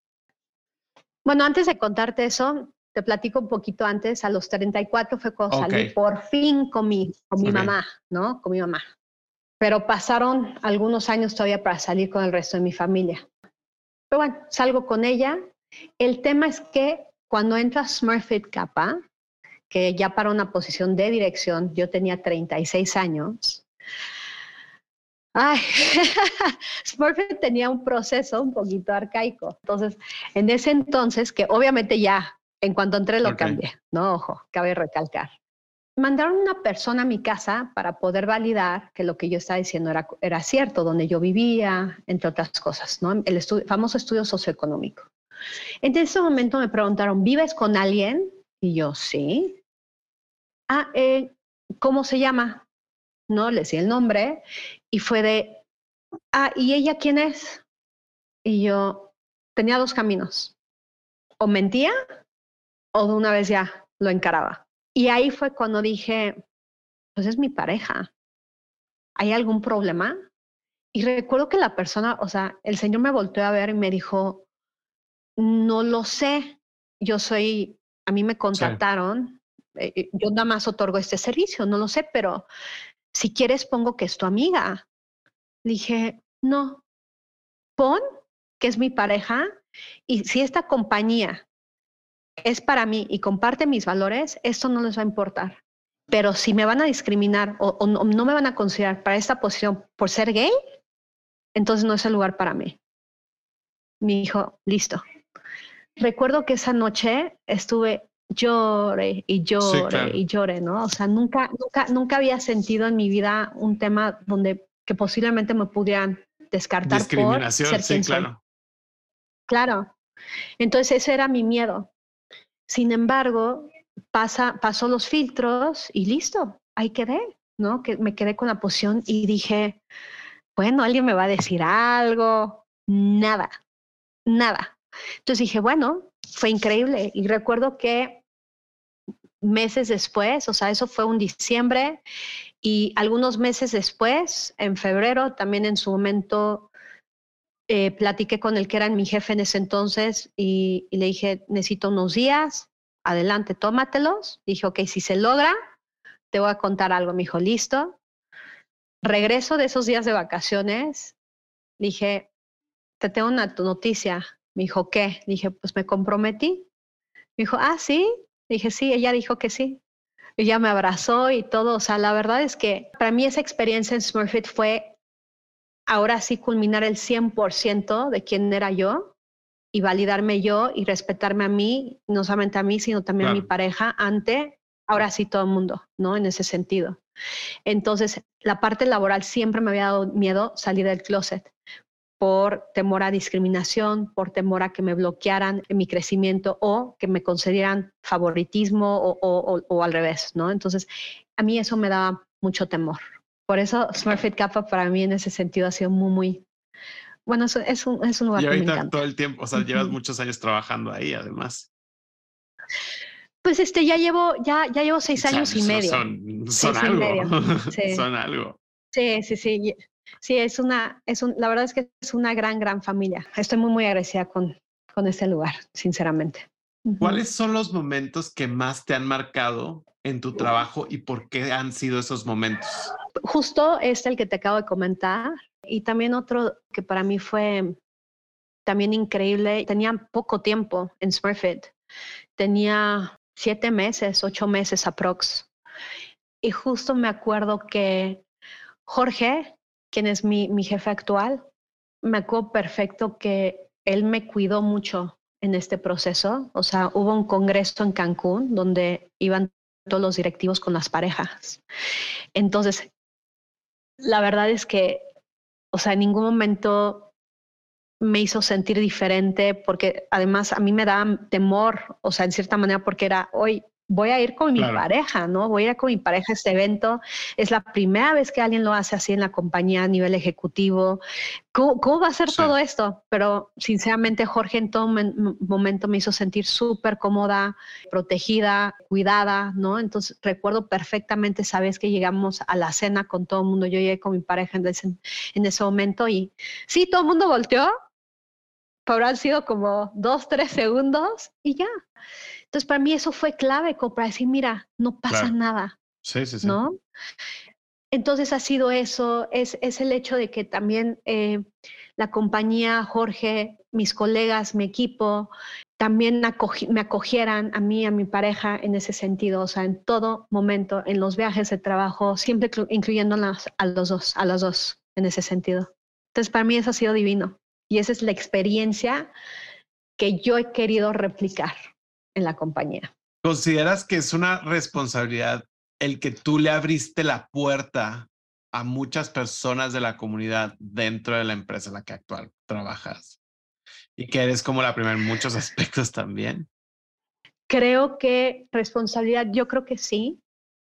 Bueno, 1.25 1.45
antes 1.45 1.67
de 1.67 1.77
contarte 1.77 2.25
eso, 2.25 2.72
te 2.93 3.01
platico 3.01 3.39
un 3.39 3.49
poquito 3.49 3.85
antes, 3.85 4.23
a 4.23 4.29
los 4.29 4.47
34 4.49 5.17
fue 5.17 5.33
cuando 5.33 5.57
salí 5.57 5.89
por 5.89 6.21
fin 6.21 6.69
con 6.69 6.87
mi, 6.87 7.11
con 7.27 7.41
mi 7.41 7.51
mamá, 7.51 7.85
¿no? 8.09 8.39
Con 8.41 8.51
mi 8.51 8.61
mamá. 8.61 8.81
Pero 9.57 9.87
pasaron 9.87 10.55
algunos 10.61 11.09
años 11.09 11.33
todavía 11.33 11.63
para 11.63 11.79
salir 11.79 12.09
con 12.09 12.23
el 12.23 12.31
resto 12.31 12.57
de 12.57 12.63
mi 12.63 12.71
familia. 12.71 13.27
Pero 14.09 14.19
bueno, 14.19 14.37
salgo 14.49 14.85
con 14.85 15.05
ella. 15.05 15.39
El 15.97 16.21
tema 16.21 16.45
es 16.47 16.61
que 16.61 17.07
cuando 17.27 17.57
entra 17.57 17.87
Smurfit 17.87 18.47
Kappa, 18.51 18.99
que 19.67 19.95
ya 19.95 20.13
para 20.13 20.29
una 20.29 20.51
posición 20.51 20.95
de 20.95 21.09
dirección, 21.09 21.73
yo 21.73 21.89
tenía 21.89 22.21
36 22.21 22.95
años. 22.95 23.65
Ay, 25.33 25.59
Smurfit 26.85 27.39
tenía 27.39 27.71
un 27.71 27.83
proceso 27.83 28.39
un 28.39 28.53
poquito 28.53 28.93
arcaico. 28.93 29.57
Entonces, 29.63 29.97
en 30.35 30.51
ese 30.51 30.69
entonces, 30.69 31.33
que 31.33 31.47
obviamente 31.49 31.99
ya 31.99 32.37
en 32.63 32.73
cuanto 32.73 32.95
entré 32.95 33.19
lo 33.19 33.35
cambié, 33.35 33.73
¿no? 33.91 34.13
Ojo, 34.13 34.41
cabe 34.49 34.73
recalcar. 34.73 35.29
Mandaron 35.97 36.37
una 36.37 36.63
persona 36.63 37.01
a 37.01 37.05
mi 37.05 37.21
casa 37.21 37.73
para 37.75 37.99
poder 37.99 38.25
validar 38.25 38.89
que 38.93 39.03
lo 39.03 39.17
que 39.17 39.29
yo 39.29 39.37
estaba 39.37 39.57
diciendo 39.57 39.91
era, 39.91 40.07
era 40.21 40.41
cierto, 40.41 40.85
donde 40.85 41.09
yo 41.09 41.19
vivía, 41.19 42.01
entre 42.07 42.29
otras 42.29 42.51
cosas, 42.61 43.01
¿no? 43.01 43.11
El 43.25 43.41
famoso 43.67 43.97
estudio 43.97 44.23
socioeconómico. 44.23 45.03
En 45.81 45.95
ese 45.97 46.21
momento 46.21 46.57
me 46.57 46.69
preguntaron, 46.69 47.21
¿vives 47.25 47.53
con 47.53 47.75
alguien? 47.75 48.31
Y 48.61 48.75
yo, 48.75 48.95
sí. 48.95 49.61
Ah, 50.69 50.89
eh, 50.93 51.35
¿cómo 51.79 52.05
se 52.05 52.17
llama? 52.17 52.65
No, 53.29 53.51
le 53.51 53.59
decía 53.59 53.81
el 53.81 53.89
nombre 53.89 54.41
y 54.89 54.99
fue 54.99 55.21
de, 55.21 55.57
ah, 56.31 56.53
¿y 56.55 56.73
ella 56.75 56.97
quién 56.97 57.17
es? 57.17 57.61
Y 58.41 58.63
yo 58.63 59.11
tenía 59.53 59.77
dos 59.77 59.93
caminos. 59.93 60.55
O 61.39 61.47
mentía 61.47 61.91
o 62.93 63.07
de 63.07 63.13
una 63.13 63.31
vez 63.31 63.47
ya 63.47 63.87
lo 63.99 64.09
encaraba. 64.09 64.67
Y 64.95 65.07
ahí 65.07 65.31
fue 65.31 65.53
cuando 65.53 65.81
dije, 65.81 66.45
pues 67.15 67.27
es 67.27 67.37
mi 67.37 67.49
pareja. 67.49 68.13
¿Hay 69.15 69.31
algún 69.31 69.61
problema? 69.61 70.17
Y 70.95 71.03
recuerdo 71.03 71.49
que 71.49 71.57
la 71.57 71.75
persona, 71.75 72.17
o 72.21 72.27
sea, 72.27 72.59
el 72.63 72.77
señor 72.77 73.01
me 73.01 73.11
volteó 73.11 73.43
a 73.43 73.51
ver 73.51 73.69
y 73.69 73.73
me 73.73 73.89
dijo, 73.89 74.45
no 75.37 75.81
lo 75.83 76.03
sé, 76.03 76.59
yo 77.01 77.17
soy, 77.17 77.79
a 78.07 78.11
mí 78.11 78.23
me 78.23 78.37
contactaron, 78.37 79.41
eh, 79.75 79.91
eh, 79.95 80.09
yo 80.13 80.29
nada 80.29 80.45
más 80.45 80.67
otorgo 80.67 80.99
este 80.99 81.17
servicio, 81.17 81.65
no 81.65 81.79
lo 81.79 81.87
sé, 81.87 82.07
pero 82.13 82.45
si 83.15 83.33
quieres 83.33 83.65
pongo 83.65 83.97
que 83.97 84.05
es 84.05 84.17
tu 84.17 84.27
amiga. 84.27 84.87
Dije, 85.65 86.21
no, 86.43 86.83
pon 87.75 88.01
que 88.59 88.67
es 88.67 88.77
mi 88.77 88.89
pareja 88.89 89.47
y 90.07 90.25
si 90.25 90.41
esta 90.41 90.67
compañía 90.67 91.47
es 92.35 92.61
para 92.61 92.85
mí 92.85 93.07
y 93.09 93.19
comparte 93.19 93.67
mis 93.67 93.85
valores, 93.85 94.39
esto 94.43 94.69
no 94.69 94.81
les 94.81 94.97
va 94.97 95.01
a 95.01 95.05
importar. 95.05 95.59
Pero 96.07 96.33
si 96.33 96.53
me 96.53 96.65
van 96.65 96.81
a 96.81 96.85
discriminar 96.85 97.55
o, 97.59 97.85
no, 97.87 98.25
me 98.25 98.33
van 98.33 98.45
a 98.45 98.55
considerar 98.55 99.03
para 99.03 99.15
esta 99.15 99.39
posición 99.39 99.85
por 99.95 100.09
ser 100.09 100.33
gay, 100.33 100.51
entonces 101.55 101.85
no 101.85 101.93
es 101.93 102.05
el 102.05 102.13
lugar 102.13 102.37
para 102.37 102.53
mí. 102.53 102.79
Mi 104.01 104.21
hijo, 104.21 104.59
listo. 104.65 105.01
Recuerdo 105.95 106.45
que 106.45 106.53
esa 106.53 106.73
noche 106.73 107.37
estuve 107.47 108.09
llore 108.29 109.23
y 109.27 109.43
llore 109.43 110.11
y 110.13 110.25
llore, 110.25 110.59
¿no? 110.59 110.83
O 110.83 110.89
sea, 110.89 111.07
nunca, 111.07 111.49
nunca, 111.59 111.85
nunca 111.93 112.17
había 112.17 112.39
sentido 112.39 112.87
en 112.87 112.95
mi 112.95 113.09
vida 113.09 113.53
un 113.55 113.77
tema 113.77 114.19
donde 114.25 114.67
que 114.85 114.95
posiblemente 114.95 115.53
me 115.53 115.67
pudieran 115.67 116.19
descartar 116.51 116.99
Discriminación, 116.99 117.69
por 117.69 117.81
ser 117.81 118.03
sí, 118.03 118.05
claro. 118.05 118.43
Claro. 119.47 119.95
Entonces 120.57 121.03
ese 121.03 121.13
era 121.13 121.27
mi 121.27 121.43
miedo. 121.43 121.92
Sin 122.73 122.91
embargo, 122.91 123.69
pasa, 124.09 124.57
pasó 124.59 124.87
los 124.87 125.07
filtros 125.07 125.91
y 125.93 126.07
listo, 126.07 126.59
ahí 126.75 126.89
quedé, 126.89 127.21
¿no? 127.59 127.83
Que 127.83 127.97
me 127.97 128.15
quedé 128.15 128.35
con 128.35 128.47
la 128.47 128.59
posición 128.59 129.03
y 129.05 129.27
dije, 129.27 129.79
bueno, 130.57 130.81
alguien 130.81 131.05
me 131.05 131.13
va 131.13 131.25
a 131.25 131.27
decir 131.27 131.61
algo, 131.61 132.65
nada, 132.87 133.51
nada. 134.25 134.75
Entonces 135.19 135.41
dije, 135.41 135.59
bueno, 135.59 136.01
fue 136.27 136.49
increíble. 136.49 137.11
Y 137.13 137.27
recuerdo 137.27 137.77
que 137.77 138.23
meses 139.39 139.89
después, 139.89 140.49
o 140.49 140.53
sea, 140.55 140.71
eso 140.71 140.87
fue 140.87 141.05
un 141.05 141.19
diciembre 141.19 142.01
y 142.59 142.91
algunos 142.95 143.37
meses 143.37 143.71
después, 143.71 144.55
en 144.57 144.77
febrero, 144.77 145.35
también 145.35 145.65
en 145.65 145.77
su 145.77 145.91
momento 145.91 146.71
eh, 147.69 147.91
platiqué 147.91 148.39
con 148.39 148.57
el 148.57 148.67
que 148.67 148.77
era 148.77 148.89
mi 148.89 149.05
jefe 149.05 149.33
en 149.33 149.39
ese 149.39 149.57
entonces 149.57 150.31
y, 150.35 150.87
le 150.91 151.05
dije, 151.05 151.45
necesito 151.47 151.89
unos 151.89 152.13
días, 152.13 152.69
adelante, 153.05 153.55
tómatelos. 153.55 154.41
Dije, 154.45 154.67
ok, 154.67 154.81
si 154.85 154.99
se 154.99 155.15
logra, 155.15 155.53
te 156.31 156.39
voy 156.39 156.49
a 156.49 156.57
contar 156.57 156.91
algo. 156.91 157.13
Me 157.13 157.23
dijo, 157.23 157.39
listo. 157.39 157.99
Regreso 159.01 159.57
de 159.57 159.65
esos 159.65 159.85
días 159.85 160.05
de 160.05 160.13
vacaciones, 160.13 161.17
dije, 161.79 162.31
te 162.99 163.09
tengo 163.09 163.27
una 163.27 163.47
noticia. 163.47 164.25
Me 164.55 164.63
dijo, 164.63 164.89
¿qué? 164.89 165.21
Dije, 165.27 165.51
pues 165.51 165.75
me 165.75 165.85
comprometí. 165.85 166.69
Me 167.37 167.43
dijo, 167.43 167.57
ah, 167.59 167.77
sí. 167.77 168.09
Dije, 168.49 168.71
sí, 168.71 168.93
ella 168.93 169.11
dijo 169.11 169.37
que 169.37 169.49
sí. 169.49 169.81
Ella 170.37 170.59
me 170.59 170.69
abrazó 170.69 171.31
y 171.31 171.43
todo. 171.43 171.75
O 171.75 171.79
sea, 171.79 171.97
la 171.97 172.13
verdad 172.13 172.41
es 172.43 172.55
que 172.55 172.91
para 172.97 173.11
mí 173.11 173.25
esa 173.25 173.41
experiencia 173.41 173.95
en 173.95 174.01
Smurfit 174.01 174.47
fue 174.47 174.92
ahora 175.85 176.21
sí 176.21 176.37
culminar 176.37 176.83
el 176.83 176.95
100% 176.95 178.09
de 178.09 178.23
quién 178.23 178.51
era 178.53 178.71
yo 178.71 179.15
y 179.73 179.81
validarme 179.81 180.41
yo 180.41 180.71
y 180.73 180.85
respetarme 180.85 181.45
a 181.45 181.49
mí, 181.49 181.99
no 182.07 182.23
solamente 182.23 182.59
a 182.59 182.63
mí, 182.63 182.79
sino 182.79 183.03
también 183.03 183.31
a 183.31 183.33
mi 183.33 183.41
pareja 183.41 183.95
ante 183.97 184.59
ahora 184.87 185.09
sí 185.09 185.25
todo 185.25 185.43
el 185.43 185.49
mundo, 185.49 185.83
¿no? 185.97 186.15
En 186.15 186.25
ese 186.25 186.43
sentido. 186.43 186.99
Entonces, 187.65 188.21
la 188.41 188.59
parte 188.59 188.85
laboral 188.85 189.23
siempre 189.23 189.61
me 189.61 189.71
había 189.71 189.85
dado 189.85 190.07
miedo 190.07 190.53
salir 190.55 190.85
del 190.85 191.01
closet 191.01 191.51
por 192.19 192.69
temor 192.73 193.03
a 193.03 193.11
discriminación, 193.11 194.13
por 194.13 194.31
temor 194.31 194.63
a 194.63 194.71
que 194.71 194.81
me 194.81 194.93
bloquearan 194.93 195.63
en 195.67 195.77
mi 195.77 195.87
crecimiento 195.87 196.57
o 196.61 196.95
que 196.97 197.07
me 197.07 197.21
concedieran 197.21 197.91
favoritismo 198.01 199.17
o, 199.21 199.83
al 199.83 199.93
revés, 199.93 200.31
¿no? 200.33 200.49
Entonces, 200.49 200.87
a 201.35 201.43
mí 201.43 201.59
eso 201.59 201.75
me 201.75 201.89
daba 201.89 202.23
mucho 202.41 202.67
temor. 202.67 202.99
Por 203.53 203.59
eso 203.59 203.87
SmartFit 203.93 204.33
Kappa 204.33 204.65
para 204.65 204.89
mí 204.89 205.03
en 205.03 205.11
ese 205.11 205.29
sentido 205.29 205.67
ha 205.67 205.71
sido 205.71 205.91
muy, 205.91 206.09
muy, 206.09 206.47
bueno, 207.23 207.45
es, 207.45 207.55
es, 207.55 207.85
un, 207.85 208.03
es 208.03 208.19
un 208.19 208.29
lugar 208.29 208.41
y 208.41 208.47
ahorita 208.47 208.89
todo 208.89 209.03
el 209.03 209.15
tiempo, 209.15 209.43
o 209.43 209.45
sea, 209.45 209.63
llevas 209.63 209.89
muchos 209.89 210.19
años 210.19 210.39
trabajando 210.39 210.91
ahí 210.91 211.13
además. 211.13 211.71
Pues 213.43 213.59
este, 213.59 213.85
ya 213.85 213.97
llevo, 213.97 214.33
ya, 214.43 214.65
ya 214.73 214.81
llevo 214.81 214.99
seis 214.99 215.23
años 215.25 215.55
y 215.55 215.61
medio. 215.61 215.91
Son, 215.91 216.45
son 216.49 216.77
algo. 216.77 217.29
Sí. 217.71 217.95
son 217.95 218.15
algo. 218.15 218.59
Sí, 218.91 219.21
sí, 219.21 219.37
sí. 219.37 219.75
Sí, 220.19 220.35
es 220.37 220.57
una, 220.57 221.03
es 221.05 221.21
un, 221.21 221.35
la 221.37 221.47
verdad 221.47 221.65
es 221.65 221.75
que 221.75 221.91
es 222.01 222.15
una 222.15 222.33
gran, 222.33 222.59
gran 222.59 222.81
familia. 222.81 223.23
Estoy 223.35 223.59
muy, 223.59 223.69
muy 223.69 223.85
agradecida 223.85 224.25
con, 224.25 224.57
con 224.95 225.05
este 225.05 225.27
lugar, 225.27 225.53
sinceramente. 225.75 226.49
¿Cuáles 226.97 227.29
son 227.29 227.53
los 227.53 227.71
momentos 227.71 228.33
que 228.33 228.47
más 228.47 228.83
te 228.83 228.95
han 228.95 229.05
marcado 229.05 229.85
en 230.01 230.21
tu 230.21 230.33
trabajo 230.35 230.87
y 230.89 230.97
por 230.97 231.29
qué 231.29 231.51
han 231.51 231.71
sido 231.71 231.99
esos 231.99 232.25
momentos? 232.25 232.67
Justo 233.21 233.79
este 233.79 234.09
el 234.09 234.17
que 234.17 234.25
te 234.25 234.37
acabo 234.37 234.57
de 234.57 234.65
comentar 234.65 235.31
y 235.63 235.81
también 235.81 236.13
otro 236.13 236.57
que 236.71 236.81
para 236.81 237.03
mí 237.03 237.19
fue 237.19 237.75
también 238.65 238.93
increíble. 238.93 239.65
Tenía 239.65 240.09
poco 240.11 240.41
tiempo 240.41 240.91
en 240.99 241.11
Smurfit. 241.11 241.67
Tenía 242.35 243.19
siete 243.37 243.71
meses, 243.71 244.23
ocho 244.23 244.47
meses 244.47 244.87
aprox. 244.87 245.49
Y 246.41 246.51
justo 246.51 246.95
me 246.95 247.07
acuerdo 247.07 247.59
que 247.59 248.23
Jorge, 248.85 249.55
quien 249.91 250.07
es 250.07 250.23
mi, 250.23 250.49
mi 250.49 250.63
jefe 250.63 250.89
actual, 250.89 251.43
me 252.01 252.19
acuerdo 252.19 252.51
perfecto 252.51 253.17
que 253.17 253.69
él 253.85 254.03
me 254.03 254.27
cuidó 254.27 254.61
mucho 254.61 255.17
en 255.41 255.55
este 255.55 255.77
proceso. 255.77 256.49
O 256.53 256.63
sea, 256.63 256.89
hubo 256.93 257.13
un 257.13 257.25
congreso 257.25 257.83
en 257.83 257.91
Cancún 257.91 258.55
donde 258.55 259.09
iban 259.19 259.51
todos 259.87 260.01
los 260.01 260.15
directivos 260.15 260.59
con 260.59 260.73
las 260.73 260.89
parejas. 260.89 261.61
Entonces, 262.33 262.89
la 263.97 264.21
verdad 264.21 264.49
es 264.49 264.65
que, 264.65 265.01
o 265.71 265.77
sea, 265.77 265.93
en 265.93 265.99
ningún 265.99 266.23
momento 266.23 267.13
me 267.99 268.19
hizo 268.19 268.41
sentir 268.41 268.79
diferente 268.79 269.55
porque 269.55 270.07
además 270.11 270.51
a 270.51 270.59
mí 270.59 270.73
me 270.73 270.85
da 270.85 271.27
temor, 271.29 271.97
o 272.01 272.11
sea, 272.11 272.25
en 272.25 272.31
cierta 272.31 272.57
manera 272.57 272.83
porque 272.83 273.05
era, 273.05 273.29
hoy 273.33 273.63
voy 273.87 274.09
a 274.09 274.19
ir 274.19 274.35
con 274.35 274.53
mi 274.53 274.61
pareja, 274.61 275.27
¿no? 275.27 275.49
Voy 275.49 275.65
a 275.65 275.71
ir 275.71 275.75
con 275.75 275.87
mi 275.87 275.97
pareja 275.97 276.31
a 276.31 276.33
este 276.33 276.51
evento. 276.51 277.01
Es 277.37 277.51
la 277.51 277.61
primera 277.61 278.13
vez 278.13 278.31
que 278.31 278.41
alguien 278.41 278.63
lo 278.63 278.73
hace 278.73 278.95
así 278.95 279.13
en 279.13 279.19
la 279.19 279.31
compañía 279.31 279.83
a 279.83 279.87
nivel 279.87 280.15
ejecutivo. 280.15 280.99
¿Cómo, 281.51 281.99
va 281.99 282.07
a 282.07 282.13
ser 282.13 282.31
todo 282.31 282.57
esto? 282.57 283.03
Pero 283.09 283.51
sinceramente 283.57 284.25
Jorge 284.25 284.57
en 284.57 284.71
todo 284.71 284.87
momento 284.87 285.87
me 285.87 285.97
hizo 285.97 286.11
sentir 286.11 286.45
súper 286.45 286.97
cómoda, 286.97 287.55
protegida, 287.91 288.75
cuidada, 288.89 289.53
¿no? 289.55 289.77
Entonces 289.77 290.17
recuerdo 290.21 290.67
perfectamente 290.67 291.43
esa 291.43 291.59
vez 291.59 291.77
que 291.77 291.91
llegamos 291.91 292.41
a 292.47 292.55
la 292.55 292.71
cena 292.71 293.07
con 293.07 293.25
todo 293.27 293.41
el 293.41 293.47
mundo. 293.47 293.67
Yo 293.67 293.79
llegué 293.79 293.99
con 293.99 294.13
mi 294.13 294.21
pareja 294.21 294.57
en 294.57 294.67
ese, 294.67 294.87
en 295.35 295.45
ese 295.45 295.63
momento 295.63 296.07
y 296.07 296.31
sí, 296.67 296.87
todo 296.89 297.01
el 297.01 297.07
mundo 297.07 297.27
volteó. 297.27 297.69
Habrán 298.85 299.15
sido 299.15 299.45
como 299.45 299.91
dos, 299.95 300.27
tres 300.27 300.51
segundos 300.51 301.31
y 301.41 301.55
ya. 301.55 301.67
Entonces, 302.53 302.67
para 302.67 302.79
mí 302.79 302.93
eso 302.93 303.11
fue 303.11 303.35
clave 303.35 303.75
como 303.75 303.95
para 303.95 304.09
decir, 304.09 304.27
mira, 304.27 304.69
no 304.77 304.99
pasa 304.99 305.31
nada. 305.31 305.79
Sí, 306.03 306.23
sí, 306.27 306.37
sí. 306.37 306.45
¿No? 306.45 306.75
Entonces 307.91 308.31
ha 308.31 308.39
sido 308.39 308.69
eso, 308.69 309.27
es, 309.31 309.57
es 309.63 309.81
el 309.81 309.91
hecho 309.91 310.15
de 310.15 310.29
que 310.29 310.43
también 310.43 310.99
eh, 311.05 311.43
la 311.95 312.11
compañía, 312.11 312.83
Jorge, 312.83 313.57
mis 313.71 313.95
colegas, 313.95 314.53
mi 314.53 314.65
equipo, 314.65 315.31
también 315.77 316.21
me 316.69 316.79
acogieran 316.79 317.49
a 317.55 317.59
mí, 317.59 317.87
a 317.87 317.91
mi 317.91 318.05
pareja 318.05 318.55
en 318.55 318.75
ese 318.75 318.93
sentido, 318.93 319.41
o 319.41 319.47
sea, 319.47 319.63
en 319.63 319.83
todo 319.83 320.27
momento, 320.29 320.83
en 320.85 320.99
los 320.99 321.17
viajes 321.17 321.49
de 321.49 321.57
trabajo, 321.57 322.17
siempre 322.17 322.51
incluyendo 322.69 323.15
a 323.15 323.65
los 323.65 323.89
dos, 323.89 324.15
a 324.15 324.25
los 324.25 324.41
dos 324.41 324.79
en 324.95 325.07
ese 325.07 325.23
sentido. 325.23 325.73
Entonces, 326.11 326.31
para 326.31 326.43
mí 326.43 326.55
eso 326.55 326.69
ha 326.69 326.73
sido 326.73 326.93
divino 326.93 327.39
y 327.67 327.79
esa 327.79 327.93
es 327.93 328.03
la 328.03 328.11
experiencia 328.11 329.11
que 329.97 330.19
yo 330.19 330.37
he 330.37 330.51
querido 330.51 330.93
replicar 330.93 331.72
en 332.15 332.23
la 332.23 332.35
compañía. 332.35 332.95
¿Consideras 333.23 333.85
que 333.85 333.97
es 333.97 334.13
una 334.13 334.39
responsabilidad 334.41 335.45
el 335.79 335.99
que 335.99 336.11
tú 336.11 336.39
le 336.39 336.49
abriste 336.49 337.03
la 337.03 337.27
puerta 337.31 338.09
a 338.51 338.63
muchas 338.63 339.09
personas 339.09 339.73
de 339.73 339.79
la 339.79 339.97
comunidad 339.97 340.55
dentro 340.59 341.17
de 341.17 341.23
la 341.23 341.33
empresa 341.33 341.69
en 341.69 341.75
la 341.75 341.83
que 341.83 341.93
actual 341.93 342.31
trabajas? 342.45 343.19
Y 343.95 344.07
que 344.07 344.21
eres 344.21 344.43
como 344.43 344.61
la 344.61 344.75
primera 344.75 344.95
en 344.95 345.05
muchos 345.05 345.35
aspectos 345.35 345.91
también. 345.91 346.49
Creo 347.47 347.97
que 347.97 348.47
responsabilidad, 348.51 349.27
yo 349.31 349.47
creo 349.47 349.65
que 349.65 349.77
sí. 349.77 350.19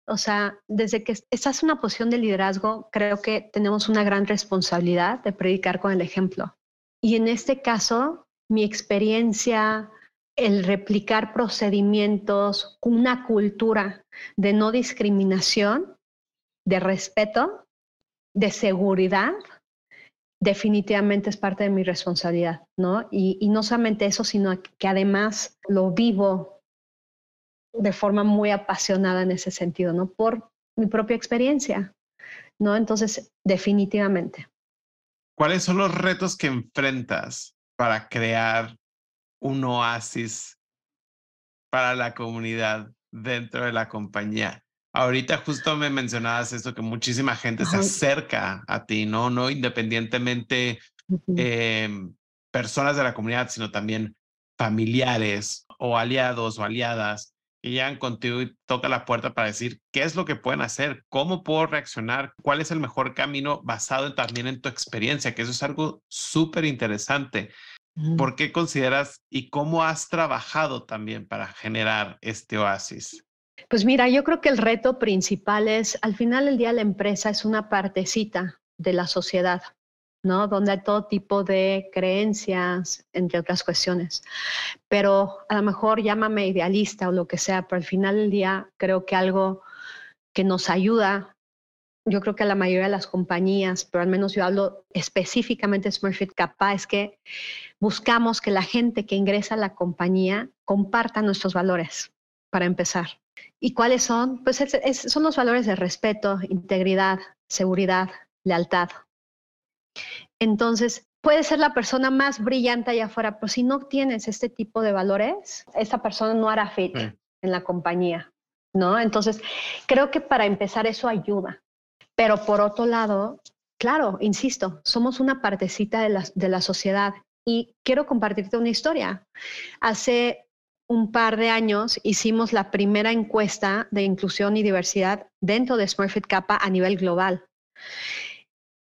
O 0.07 0.18
sea, 0.18 0.59
desde 0.68 1.02
que 1.02 1.16
estás 1.30 1.62
en 1.62 1.70
una 1.70 1.80
posición 1.80 2.11
de 2.11 2.18
liderazgo, 2.18 2.90
creo 2.92 3.22
que 3.22 3.48
tenemos 3.52 3.88
una 3.88 4.04
gran 4.04 4.26
responsabilidad 4.26 5.20
de 5.24 5.33
predicar 5.33 5.80
con 5.80 5.92
el 5.92 6.02
ejemplo. 6.02 6.57
Y 7.02 7.16
en 7.16 7.26
este 7.26 7.62
caso, 7.62 8.28
mi 8.50 8.64
experiencia, 8.64 9.90
el 10.37 10.64
replicar 10.64 11.33
procedimientos, 11.33 12.79
una 12.83 13.25
cultura 13.27 14.05
de 14.37 14.53
no 14.53 14.73
discriminación, 14.73 15.97
de 16.66 16.81
respeto, 16.81 17.66
de 18.35 18.51
seguridad, 18.51 19.33
definitivamente 20.42 21.31
es 21.31 21.37
parte 21.37 21.64
de 21.64 21.70
mi 21.70 21.85
responsabilidad, 21.85 22.66
¿no? 22.79 23.09
Y, 23.11 23.49
no 23.49 23.62
solamente 23.62 24.07
eso, 24.07 24.25
sino 24.25 24.61
que 24.79 24.88
además 24.88 25.59
lo 25.68 25.92
vivo 25.92 26.61
de 27.73 27.92
forma 27.92 28.25
muy 28.25 28.51
apasionada 28.51 29.23
en 29.23 29.31
ese 29.31 29.51
sentido, 29.51 29.92
¿no? 29.92 30.07
Por 30.07 30.51
mi 30.77 30.87
propia 30.87 31.16
experiencia, 31.16 31.92
¿no? 32.61 32.77
Entonces, 32.77 33.33
definitivamente. 33.44 34.49
¿Cuáles 35.37 35.64
son 35.64 35.79
los 35.79 35.92
retos 35.92 36.37
que 36.37 36.49
enfrentas 36.49 37.55
para 37.77 38.09
crear 38.09 38.77
un 39.44 39.62
oasis 39.62 40.59
para 41.70 41.94
la 41.94 42.14
comunidad 42.14 42.90
dentro 43.12 43.64
de 43.66 43.72
la 43.72 43.88
compañía. 43.88 44.64
Ahorita 44.92 45.38
justo 45.38 45.76
me 45.76 45.90
mencionabas 45.90 46.52
esto, 46.52 46.74
que 46.74 46.83
muchísima 46.83 47.37
gente 47.37 47.66
se 47.66 47.76
acerca 47.76 48.64
a 48.66 48.87
ti, 48.87 49.07
¿no? 49.07 49.28
No 49.28 49.50
independientemente 49.50 50.78
em, 51.37 52.14
personas 52.50 52.96
de 52.96 53.02
la 53.02 53.12
comunidad, 53.12 53.50
sino 53.50 53.70
también 53.70 54.16
familiares 54.57 55.66
o 55.78 55.98
aliados 55.98 56.59
o 56.59 56.64
aliadas 56.64 57.35
que 57.61 57.70
llegan 57.70 57.96
contigo 57.96 58.40
y 58.40 58.57
toca 58.66 58.88
la 58.88 59.04
puerta 59.04 59.35
para 59.35 59.48
decir 59.48 59.80
qué 59.90 60.04
es 60.04 60.14
lo 60.14 60.24
que 60.24 60.37
pueden 60.37 60.61
hacer, 60.61 61.04
cómo 61.09 61.42
puedo 61.42 61.66
reaccionar, 61.66 62.33
cuál 62.42 62.61
es 62.61 62.70
el 62.70 62.80
mejor 62.80 63.14
camino 63.14 63.61
basado 63.62 64.14
también 64.14 64.46
en 64.46 64.61
tu 64.61 64.68
experiencia, 64.68 65.35
que 65.35 65.42
eso 65.42 65.50
es 65.50 65.62
algo 65.62 66.02
súper 66.09 66.64
interesante. 66.64 67.50
¿Por 68.16 68.35
qué 68.35 68.50
consideras 68.50 69.22
y 69.30 69.50
cómo 69.50 69.85
has 69.85 70.09
trabajado 70.09 70.83
también 70.83 71.26
para 71.28 71.46
generar 71.46 72.18
este 72.22 72.59
oasis? 72.59 73.24
Pues 73.68 73.85
mira, 73.85 74.09
yo 74.09 74.24
creo 74.24 74.40
que 74.40 74.48
el 74.48 74.59
reto 74.59 74.98
principal 74.98 75.68
es, 75.68 75.98
al 76.02 76.16
final 76.16 76.46
del 76.46 76.59
día 76.59 76.72
la 76.72 76.83
empresa 76.83 77.30
es 77.30 77.44
una 77.44 77.68
partecita 77.68 78.61
de 78.78 78.92
la 78.92 79.07
sociedad, 79.07 79.62
¿no? 80.24 80.48
Donde 80.48 80.72
hay 80.72 80.83
todo 80.83 81.07
tipo 81.07 81.44
de 81.44 81.88
creencias, 81.92 83.07
entre 83.12 83.38
otras 83.38 83.62
cuestiones. 83.62 84.24
Pero 84.88 85.38
a 85.48 85.54
lo 85.54 85.62
mejor 85.62 86.02
llámame 86.02 86.48
idealista 86.48 87.09
o 87.09 87.12
lo 87.12 87.28
que 87.28 87.38
sea, 87.38 87.68
pero 87.68 87.76
al 87.76 87.85
final 87.85 88.16
del 88.16 88.30
día 88.30 88.68
creo 88.76 89.07
que 89.07 89.14
algo 89.14 89.62
que 90.35 90.42
nos 90.42 90.68
ayuda, 90.68 91.34
yo 92.07 92.21
creo 92.21 92.35
que 92.35 92.43
a 92.43 92.47
la 92.47 92.55
mayoría 92.55 92.85
de 92.85 92.90
las 92.90 93.07
compañías, 93.07 93.85
pero 93.85 94.03
al 94.03 94.09
menos 94.09 94.35
yo 94.35 94.45
hablo 94.45 94.85
específicamente 94.93 95.88
de 95.88 95.93
Smurfit 95.93 96.33
Kappa, 96.35 96.75
es 96.75 96.87
que 96.87 97.19
buscamos 97.81 98.40
que 98.40 98.51
la 98.51 98.62
gente 98.62 99.07
que 99.07 99.17
ingresa 99.17 99.55
a 99.55 99.59
la 99.59 99.75
compañía 99.75 100.51
comparta 100.64 101.23
nuestros 101.23 101.55
valores, 101.55 102.12
para 102.51 102.67
empezar. 102.67 103.21
¿Y 103.59 103.73
cuáles 103.73 104.03
son? 104.03 104.45
Pues 104.45 104.62
son 105.07 105.23
los 105.23 105.37
valores 105.37 105.67
de 105.67 105.77
respeto, 105.77 106.38
integridad, 106.49 107.19
seguridad, 107.49 108.11
lealtad. 108.45 108.90
Entonces, 110.38 111.09
puede 111.23 111.43
ser 111.43 111.59
la 111.59 111.73
persona 111.73 112.11
más 112.11 112.43
brillante 112.43 112.90
allá 112.90 113.07
afuera, 113.07 113.38
pero 113.40 113.49
si 113.49 113.62
no 113.62 113.81
tienes 113.81 114.29
este 114.29 114.51
tipo 114.51 114.83
de 114.83 114.93
valores, 114.93 115.64
esa 115.75 116.03
persona 116.03 116.35
no 116.35 116.51
hará 116.51 116.69
fit 116.69 116.95
en 116.97 117.51
la 117.51 117.64
compañía, 117.64 118.33
¿no? 118.75 118.99
Entonces, 119.01 119.40
creo 119.87 120.11
que 120.11 120.21
para 120.21 120.45
empezar 120.45 120.87
eso 120.87 121.09
ayuda. 121.09 121.63
Pero 122.16 122.44
por 122.44 122.61
otro 122.61 122.87
lado, 122.87 123.40
claro, 123.79 124.18
insisto, 124.20 124.81
somos 124.85 125.20
una 125.20 125.42
partecita 125.42 126.03
de 126.03 126.48
la, 126.48 126.61
sociedad 126.61 127.14
y 127.46 127.74
quiero 127.85 128.07
compartirte 128.07 128.57
una 128.57 128.68
historia. 128.68 129.27
Hace 129.81 130.46
un 130.88 131.12
par 131.12 131.37
de 131.37 131.50
años 131.50 131.98
hicimos 132.03 132.53
la 132.53 132.70
primera 132.70 133.11
encuesta 133.11 133.88
de 133.90 134.03
inclusión 134.03 134.57
y 134.57 134.62
diversidad 134.62 135.29
dentro 135.40 135.77
de 135.77 135.88
Smurfit 135.88 136.27
Kappa 136.27 136.59
a 136.61 136.70
nivel 136.70 136.96
global. 136.96 137.44